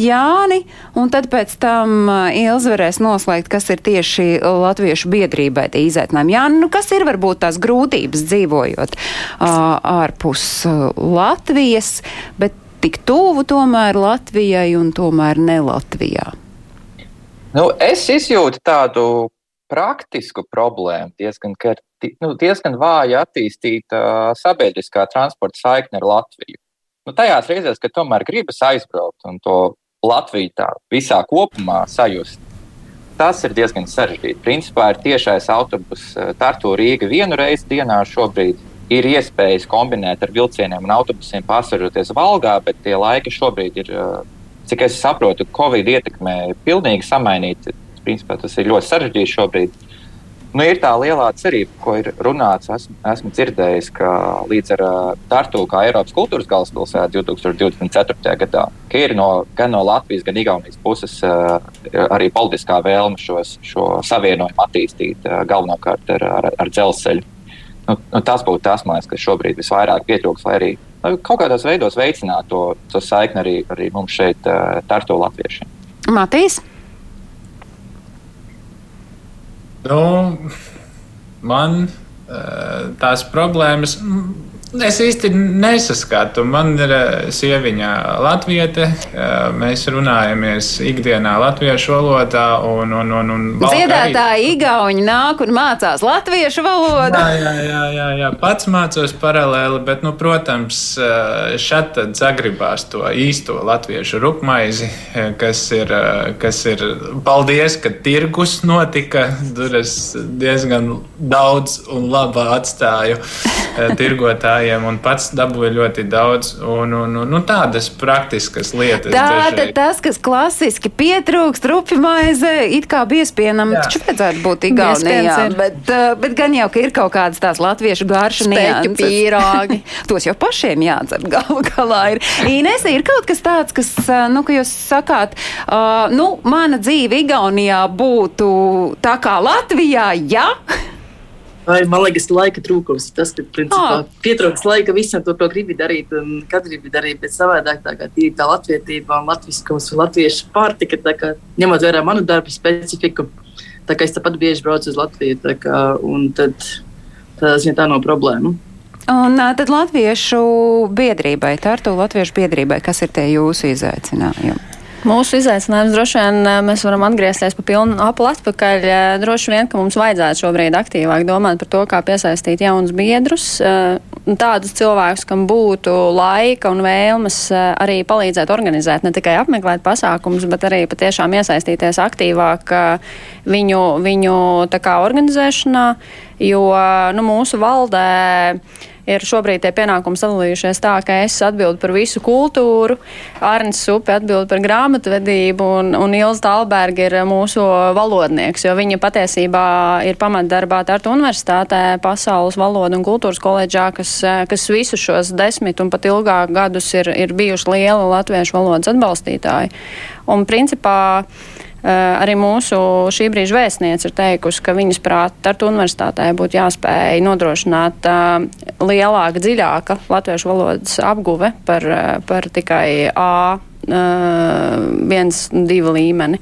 Jāni, 0.03 0.63
un 0.99 1.13
tad 1.13 1.29
pēc 1.33 1.55
tam 1.63 2.11
Ilza 2.37 2.75
varēs 2.75 3.01
noslēgt, 3.03 3.51
kas 3.53 3.71
ir 3.75 3.83
tieši 3.85 4.27
latviešu 4.43 5.13
biedrībai 5.13 5.69
tie 5.73 5.87
izaicinājumi. 5.89 6.37
Jāni, 6.37 6.63
nu 6.65 6.71
kas 6.73 6.91
ir 6.97 7.07
varbūt 7.09 7.43
tās 7.47 7.61
grūtības 7.63 8.27
dzīvojot 8.31 8.99
ārpus 9.43 10.47
Latvijas, 10.97 11.95
bet 12.41 12.57
tik 12.83 13.03
tuvu 13.07 13.45
tomēr 13.49 13.99
Latvijai 13.99 14.73
un 14.79 14.91
tomēr 14.97 15.39
ne 15.39 15.61
Latvijā? 15.63 16.33
Nu, 17.53 17.69
es 17.85 18.07
izjūtu 18.09 18.63
tādu 18.65 19.05
praktisku 19.73 20.45
problēmu 20.49 21.13
diezgan, 21.21 21.55
ka 21.57 21.75
ir 21.75 21.83
nu, 22.23 22.33
diezgan 22.39 22.77
vāja 22.81 23.23
attīstīta 23.27 24.33
sabiedriskā 24.39 25.07
transporta 25.13 25.61
saikne 25.61 26.01
ar 26.01 26.09
Latviju. 26.09 26.59
Nu, 27.07 27.15
tajās 27.19 27.49
reizēs, 27.51 27.81
kad 27.83 27.95
tomēr 27.97 28.25
gribas 28.27 28.61
aizbraukt 28.63 29.27
un 29.27 29.39
to 29.43 29.59
Latviju 30.07 30.51
tā 30.59 30.69
visā 30.91 31.21
kopumā 31.31 31.85
sajust, 31.91 32.41
tas 33.19 33.43
ir 33.47 33.55
diezgan 33.55 33.87
sarežģīti. 33.91 34.43
Principā 34.43 34.89
ir 34.93 35.01
tiešais 35.03 35.49
autobus 35.53 36.13
Tartu 36.39 36.75
Rīga 36.79 37.09
vienu 37.11 37.39
reizi 37.39 37.69
dienā 37.71 38.01
šobrīd. 38.09 38.71
Ir 38.93 39.07
iespējas 39.09 39.65
kombinēt 39.71 40.25
ar 40.25 40.33
vilcieniem 40.35 40.85
un 40.85 40.93
autobusiem 40.93 41.45
pārsvaroties 41.47 42.11
Valgā, 42.17 42.59
bet 42.65 42.81
tie 42.85 42.97
laiki 42.99 43.31
šobrīd 43.33 43.79
ir, 43.85 43.93
cik 44.69 44.83
es 44.89 44.99
saprotu, 45.01 45.47
Covid 45.55 45.89
ietekmē 45.95 46.35
pilnīgi 46.67 47.07
samainīti 47.07 47.73
principā 48.05 48.37
tas 48.41 48.57
ir 48.59 48.71
ļoti 48.71 48.89
sarežģīti 48.89 49.35
šobrīd. 49.37 49.81
Nu, 50.53 50.65
ir 50.69 50.77
tā 50.83 50.91
lielā 51.01 51.31
cerība, 51.33 51.73
ko 51.81 51.95
ir 51.97 52.11
runāts. 52.21 52.69
Esmu, 52.73 52.95
esmu 53.09 53.31
dzirdējis, 53.33 53.89
ka 53.97 54.09
līdz 54.51 54.75
ar 54.77 54.83
Tartu, 55.31 55.63
kā 55.69 55.87
Eiropas 55.87 56.13
kultūras 56.13 56.49
galvaspilsētu 56.51 57.23
2024. 57.25 58.35
gadā, 58.43 58.67
ir 58.93 59.15
no, 59.17 59.47
gan 59.57 59.73
no 59.73 59.81
Latvijas, 59.89 60.27
gan 60.27 60.37
Igaunijas 60.37 60.77
puses 60.85 61.15
arī 61.25 62.29
politiskā 62.35 62.83
vēlme 62.85 63.17
šos, 63.21 63.55
šo 63.65 63.87
savienojumu 64.05 64.61
attīstīt 64.67 65.25
galvenokārt 65.49 66.13
ar, 66.19 66.27
ar, 66.41 66.49
ar 66.61 66.73
dzelzceļu. 66.73 67.25
Nu, 67.89 67.97
nu, 68.13 68.21
tas 68.21 68.45
būtu 68.45 68.63
tas, 68.63 68.85
liekas, 68.87 69.09
kas 69.11 69.25
šobrīd 69.25 69.57
visvairāk 69.59 70.05
pietrūks, 70.07 70.45
lai 70.47 70.59
arī 70.59 70.69
nu, 70.77 71.17
kaut 71.25 71.41
kādos 71.41 71.65
veidos 71.67 71.97
veicinātu 71.99 72.53
to, 72.53 72.61
to 72.93 73.03
saikni 73.03 73.41
arī, 73.41 73.57
arī 73.73 73.89
mums 73.97 74.13
šeit, 74.21 74.53
Tartu 74.87 75.17
latviešiem. 75.17 75.73
Matīs? 76.13 76.61
Nu, 79.83 80.03
man 81.43 81.81
eh, 81.87 82.83
tās 83.03 83.25
problēmas 83.33 83.97
Es 84.73 84.97
īsti 85.05 85.29
nesaskatu. 85.37 86.47
Man 86.49 86.73
ir 86.81 86.93
eh, 86.97 87.09
sieviņa 87.35 87.89
latviete. 88.25 88.87
Eh, 88.89 89.33
mēs 89.53 89.85
runājamies 89.93 90.71
ikdienā 90.89 91.35
latviešu 91.43 91.93
valodā. 91.93 92.47
Un, 92.65 92.95
un, 92.97 93.13
un, 93.19 93.33
un 93.35 93.43
Dziedātāji 93.61 94.55
igauņi 94.55 95.05
nāk 95.05 95.43
un 95.45 95.53
mācās 95.53 96.01
latviešu 96.07 96.65
valodu. 96.65 97.21
Jā, 97.21 97.53
jā, 97.67 97.83
jā, 97.93 98.07
jā, 98.23 98.31
pats 98.41 98.69
mācos 98.73 99.13
paralēli, 99.21 99.83
bet, 99.85 100.01
nu, 100.07 100.15
protams, 100.17 100.81
eh, 100.97 101.59
šeit 101.61 102.01
zagribās 102.17 102.87
to 102.89 103.05
īsto 103.13 103.59
latviešu 103.69 104.23
rupmaizi, 104.25 104.89
kas 105.37 105.67
ir, 105.77 105.93
kas 106.41 106.63
ir 106.71 106.87
paldies, 107.27 107.77
ka 107.77 107.93
tirgus 107.93 108.63
notika. 108.65 109.29
Tur 109.53 109.77
es 109.83 110.15
diezgan 110.17 110.95
daudz 111.21 111.83
un 111.93 112.09
labi 112.13 112.49
atstāju 112.57 113.21
tirgotāju 114.01 114.62
skolotājiem 114.63 114.85
un 114.87 114.99
pats 115.03 115.33
dabūju 115.35 115.71
ļoti 115.77 116.05
daudz. 116.09 116.53
Un, 116.63 116.93
un, 116.93 117.17
un, 117.17 117.29
nu, 117.31 117.41
tādas 117.47 117.89
praktiskas 117.91 118.73
lietas. 118.75 119.13
Tātad 119.13 119.73
tas, 119.75 120.01
kas 120.01 120.19
klasiski 120.19 120.91
pietrūkst, 120.91 121.65
rupju 121.67 121.99
maize, 122.01 122.51
it 122.71 122.87
kā 122.87 123.05
biespienam, 123.07 123.75
taču 123.75 124.03
vajadzētu 124.05 124.43
būt 124.45 124.67
Igaunijā. 124.71 125.39
Bet, 125.57 125.81
uh, 125.91 126.15
bet 126.19 126.37
gan 126.39 126.55
jau, 126.55 126.69
ka 126.73 126.83
ir 126.83 126.93
kaut 126.95 127.13
kādas 127.15 127.41
tās 127.43 127.61
latviešu 127.63 128.07
garšu 128.07 128.49
nianses. 128.53 128.97
pīrāgi. 128.99 129.83
Tos 130.09 130.27
jau 130.27 130.35
pašiem 130.39 130.83
jādzer 130.87 131.27
galu 131.27 131.63
galā. 131.73 132.03
Ir. 132.15 132.23
Inese, 132.51 132.93
ir 132.93 133.05
kaut 133.07 133.27
kas 133.29 133.43
tāds, 133.43 133.75
kas, 133.75 133.91
uh, 134.07 134.29
nu, 134.33 134.45
ka 134.47 134.57
jūs 134.57 134.71
sakāt, 134.93 135.37
uh, 135.67 136.09
nu, 136.13 136.37
mana 136.45 136.81
dzīve 136.83 137.23
Igaunijā 137.25 137.85
būtu 137.91 138.49
tā 139.03 139.19
kā 139.23 139.39
Latvijā, 139.43 140.13
ja? 140.31 140.51
Vai, 141.63 141.83
man 141.87 142.03
liekas, 142.03 142.27
laika 142.35 142.63
trūkums. 142.65 143.07
Tas, 143.15 143.31
ka 143.37 143.45
principā, 143.55 144.01
oh. 144.01 144.23
pietrūkst 144.25 144.67
laika 144.67 144.95
visam, 144.97 145.23
to, 145.23 145.35
ko 145.39 145.47
gribi 145.53 145.77
darīt, 145.79 146.11
un 146.19 146.41
katrs 146.51 146.73
grib 146.75 146.89
darīt 146.91 147.21
pēc 147.23 147.37
savādāk. 147.37 147.85
Tā 147.85 147.95
kā 148.01 148.09
tīri 148.11 148.33
tā 148.39 148.49
latvietība 148.51 149.21
un 149.21 149.31
latviskums 149.31 149.93
un 149.93 150.03
latviešu 150.03 150.51
pārtika, 150.55 150.99
kā, 151.21 151.35
ņemot 151.63 151.87
vērā 151.87 152.03
manu 152.07 152.27
darbu 152.27 152.51
specifiku, 152.51 153.29
tā 153.87 153.95
kā 153.95 154.09
es 154.09 154.17
tāpat 154.17 154.41
bieži 154.43 154.67
braucu 154.67 154.91
uz 154.91 154.99
Latviju, 154.99 155.39
tā 155.45 155.55
kā, 155.63 155.85
un 156.03 156.31
tad 156.35 156.59
tā, 157.39 157.55
tā 157.59 157.87
nav 157.87 158.03
problēma. 158.03 158.57
Un 159.13 159.39
tad 159.59 159.71
Latviešu 159.71 160.43
biedrībai, 160.95 161.57
Tartu 161.63 161.95
Latviešu 161.99 162.39
biedrībai, 162.43 162.83
kas 162.83 163.03
ir 163.07 163.15
tie 163.15 163.29
jūsu 163.35 163.71
izaicinājumi? 163.75 164.72
Mūsu 165.03 165.41
izaicinājums 165.41 165.97
droši 165.97 166.19
vien 166.21 166.37
mēs 166.63 166.85
varam 166.87 167.03
atgriezties 167.09 167.57
pa 167.59 167.65
pilnu 167.67 167.97
apli 168.05 168.29
atpakaļ. 168.31 168.85
Droši 169.19 169.51
vien, 169.51 169.67
ka 169.67 169.81
mums 169.81 169.97
vajadzētu 169.99 170.45
šobrīd 170.45 170.77
aktīvāk 170.79 171.25
domāt 171.27 171.59
par 171.59 171.71
to, 171.73 171.81
kā 171.91 171.99
piesaistīt 172.07 172.63
jaunus 172.63 172.95
biedrus, 172.95 173.47
tādus 174.39 174.77
cilvēkus, 174.79 175.25
kam 175.27 175.49
būtu 175.51 175.91
laika 176.15 176.71
un 176.71 176.85
vēlmes 176.87 177.39
arī 177.53 178.05
palīdzēt 178.07 178.53
organizēt, 178.55 179.03
ne 179.03 179.11
tikai 179.17 179.35
apmeklēt 179.41 179.83
pasākumus, 179.83 180.47
bet 180.53 180.69
arī 180.71 180.85
patiešām 180.87 181.35
iesaistīties 181.41 181.99
aktīvāk 182.05 182.71
viņu, 183.51 183.83
viņu 184.07 184.39
kā, 184.79 185.01
organizēšanā, 185.03 185.87
jo 186.47 186.63
nu, 187.19 187.27
mūsu 187.27 187.59
valdē 187.59 188.07
ir 189.09 189.25
šobrīd 189.27 189.63
tie 189.65 189.73
pienākumi 189.75 190.19
sadalījušies 190.19 190.81
tā, 190.83 190.95
ka 191.07 191.23
es 191.25 191.37
atbildu 191.43 191.81
par 191.83 191.93
visu 191.95 192.23
kultūru, 192.23 192.99
Arnis 193.43 193.81
Supi 193.83 194.15
atbild 194.15 194.51
par 194.51 194.63
grāmatvedību 194.63 195.69
un, 195.81 195.93
un 195.99 196.15
Ilza 196.17 196.45
Talberga 196.47 197.09
ir 197.09 197.17
mūsu 197.29 197.65
valodnieks, 197.97 198.67
jo 198.67 198.77
viņa 198.79 199.01
patiesībā 199.03 199.65
ir 200.09 200.19
pamatdarbā 200.21 200.83
Tartu 200.89 201.13
universitātē 201.15 201.99
pasaules 202.03 202.59
valodu 202.61 203.01
un 203.01 203.07
kultūras 203.07 203.43
koledžā, 203.43 203.89
kas, 203.97 204.15
kas 204.51 204.69
visus 204.71 205.03
šos 205.03 205.35
desmit 205.39 205.83
un 205.83 205.91
pat 205.93 206.07
ilgāk 206.07 206.55
gadus 206.55 206.93
ir, 206.95 207.11
ir 207.11 207.35
bijuši 207.37 207.75
liela 207.75 208.07
latviešu 208.19 208.59
valodas 208.59 208.93
atbalstītāji. 208.93 209.73
Un 210.31 210.47
principā 210.47 211.25
arī 211.83 212.37
mūsu 212.39 212.79
šī 213.11 213.27
brīža 213.33 213.57
vēstniece 213.57 214.07
ir 214.09 214.15
teikusi, 214.15 214.63
ka 214.63 214.75
viņas 214.77 215.01
prāt 215.03 215.35
Tartu 215.43 215.67
universitātē 215.71 216.29
būtu 216.39 216.59
jāspēj 216.61 217.23
nodrošināt 217.27 218.07
uh, 218.07 218.47
lielāka, 218.87 219.43
dziļāka 219.43 219.99
latviešu 220.13 220.53
valodas 220.53 220.97
apguve 221.03 221.53
par, 221.67 221.87
uh, 221.91 222.17
par 222.29 222.47
tikai 222.55 223.11
A 223.11 223.33
viens, 223.89 225.49
divu 225.51 225.95
līmeni. 225.97 226.39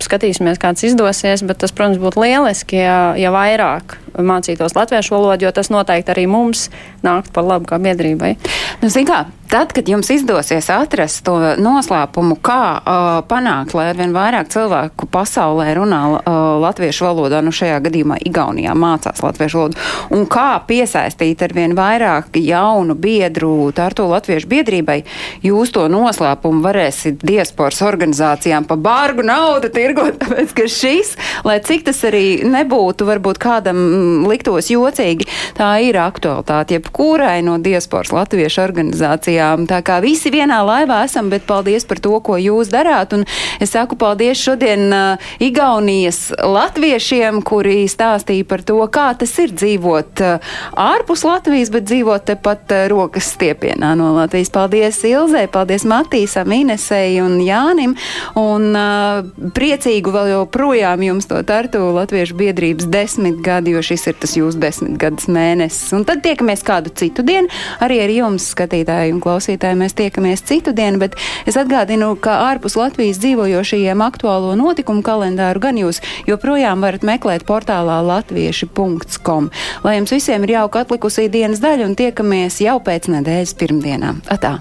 Skatīsimies, 0.00 0.56
kāds 0.56 0.86
izdosies, 0.88 1.42
bet 1.44 1.58
tas, 1.60 1.72
protams, 1.76 2.00
būtu 2.00 2.22
lieliski, 2.22 2.78
ja, 2.80 3.12
ja 3.20 3.28
vairāk 3.34 3.98
mācītos 4.16 4.72
latviešu 4.72 5.12
valodu, 5.12 5.44
jo 5.44 5.52
tas 5.52 5.68
noteikti 5.68 6.14
arī 6.14 6.24
mums 6.30 6.70
nākt 7.04 7.28
par 7.34 7.44
labu 7.44 7.68
kā 7.68 7.76
biedrībai. 7.82 8.38
Nu, 8.80 8.88
kā, 9.04 9.26
tad, 9.50 9.72
kad 9.72 9.88
jums 9.88 10.10
izdosies 10.10 10.68
atrast 10.70 11.24
to 11.26 11.34
noslēpumu, 11.58 12.36
kā 12.44 12.62
uh, 12.78 13.08
panākt, 13.26 13.74
lai 13.74 13.88
arvien 13.90 14.14
vairāk 14.14 14.50
cilvēku 14.52 15.08
pasaulē 15.10 15.72
runā 15.74 16.00
uh, 16.06 16.38
latviešu 16.62 17.08
valodā, 17.08 17.40
nu 17.42 17.50
šajā 17.54 17.80
gadījumā 17.82 18.20
Igaunijā 18.30 18.76
mācās 18.78 19.22
latviešu 19.24 19.58
valodu, 19.58 19.80
un 20.14 20.26
kā 20.30 20.60
piesaistīt 20.68 21.42
arvien 21.42 21.74
vairāk 21.78 22.38
jaunu 22.38 22.94
biedru 22.94 23.72
Tartu 23.74 24.06
latviešu 24.10 24.50
biedrībai, 24.50 25.00
jūs 25.42 25.74
to 25.74 25.88
noslēpumu 25.90 26.62
varēsiet 26.64 27.24
diasporas 27.26 27.82
organizācijām 27.86 28.68
pa 28.70 28.78
bārgu 28.78 29.26
naudu 29.26 29.72
tirgot, 29.74 30.18
tāpēc, 30.22 30.54
ka 30.54 30.68
šis, 30.70 31.16
lai 31.48 31.58
cik 31.66 31.88
tas 31.90 32.04
arī 32.06 32.44
nebūtu, 32.46 33.08
varbūt 33.08 33.42
kādam 33.42 33.82
liktos 34.30 34.70
jocīgi, 34.70 35.26
tā 35.58 35.72
ir 35.82 35.98
aktualitāte 35.98 36.78
jebkurai 36.78 37.40
no 37.42 37.58
diasporas 37.58 38.14
latviešu 38.14 38.62
organizācijām. 38.68 39.39
Tā 39.70 39.80
kā 39.86 40.00
visi 40.04 40.32
vienā 40.32 40.60
laivā 40.66 41.02
esam, 41.06 41.30
bet 41.32 41.46
paldies 41.48 41.86
par 41.88 42.00
to, 42.02 42.16
ko 42.24 42.36
jūs 42.40 42.70
darāt. 42.72 43.14
Un 43.16 43.26
es 43.60 43.72
saku 43.74 43.96
paldies 44.00 44.40
šodien 44.40 44.86
uh, 44.92 45.30
Igaunijas 45.42 46.30
latviešiem, 46.38 47.40
kuri 47.46 47.84
stāstīja 47.90 48.46
par 48.48 48.64
to, 48.66 48.78
kā 48.92 49.10
tas 49.18 49.32
ir 49.42 49.54
dzīvot 49.54 50.22
uh, 50.24 50.52
ārpus 50.80 51.24
Latvijas, 51.26 51.72
bet 51.72 51.88
dzīvot 51.88 52.26
tepat 52.32 52.74
uh, 52.74 52.84
rokas 52.92 53.32
stiepienā 53.34 53.92
no 53.98 54.12
Latvijas. 54.16 54.52
Paldies 54.54 55.00
Ilzei, 55.08 55.46
paldies 55.50 55.86
Matīsam, 55.88 56.52
Inesei 56.54 57.20
un 57.22 57.38
Jānim. 57.44 57.96
Un 58.40 58.70
uh, 58.76 59.50
priecīgu 59.56 60.14
vēl 60.14 60.32
joprojām 60.34 61.04
jums 61.06 61.28
to 61.30 61.40
tartu 61.46 61.82
Latviešu 61.96 62.36
biedrības 62.38 62.88
desmit 62.90 63.40
gadi, 63.44 63.74
jo 63.76 63.84
šis 63.84 64.08
ir 64.10 64.18
tas 64.20 64.36
jūsu 64.38 64.60
desmitgades 64.62 65.28
mēnesis. 65.30 65.92
Un 65.96 66.06
tad 66.08 66.22
tiekamies 66.24 66.64
kādu 66.66 66.92
citu 66.94 67.24
dienu. 67.26 67.50
Arī 67.82 68.00
ar 68.04 68.12
jums, 68.12 68.50
skatītāji 68.54 69.14
un 69.14 69.22
klausītāji, 69.30 69.78
mēs 69.78 69.94
tiekamies 69.98 70.42
citu 70.46 70.74
dienu, 70.76 71.00
bet 71.02 71.16
es 71.48 71.58
atgādinu, 71.60 72.12
ka 72.20 72.40
ārpus 72.50 72.76
Latvijas 72.80 73.20
dzīvojošajiem 73.22 74.02
aktuālo 74.04 74.56
notikumu 74.58 75.04
kalendāru 75.06 75.62
gan 75.62 75.78
jūs 75.78 76.02
joprojām 76.28 76.82
varat 76.82 77.06
meklēt 77.06 77.46
portālā 77.48 78.00
latvieši.com. 78.08 79.50
Lai 79.86 79.96
jums 79.98 80.16
visiem 80.16 80.46
ir 80.46 80.56
jauka 80.58 80.84
atlikusī 80.84 81.28
dienas 81.30 81.62
daļa 81.62 81.90
un 81.90 81.96
tiekamies 81.98 82.60
jau 82.64 82.80
pēc 82.82 83.10
nedēļas 83.14 83.56
pirmdienām. 83.60 84.22
Atā! 84.30 84.58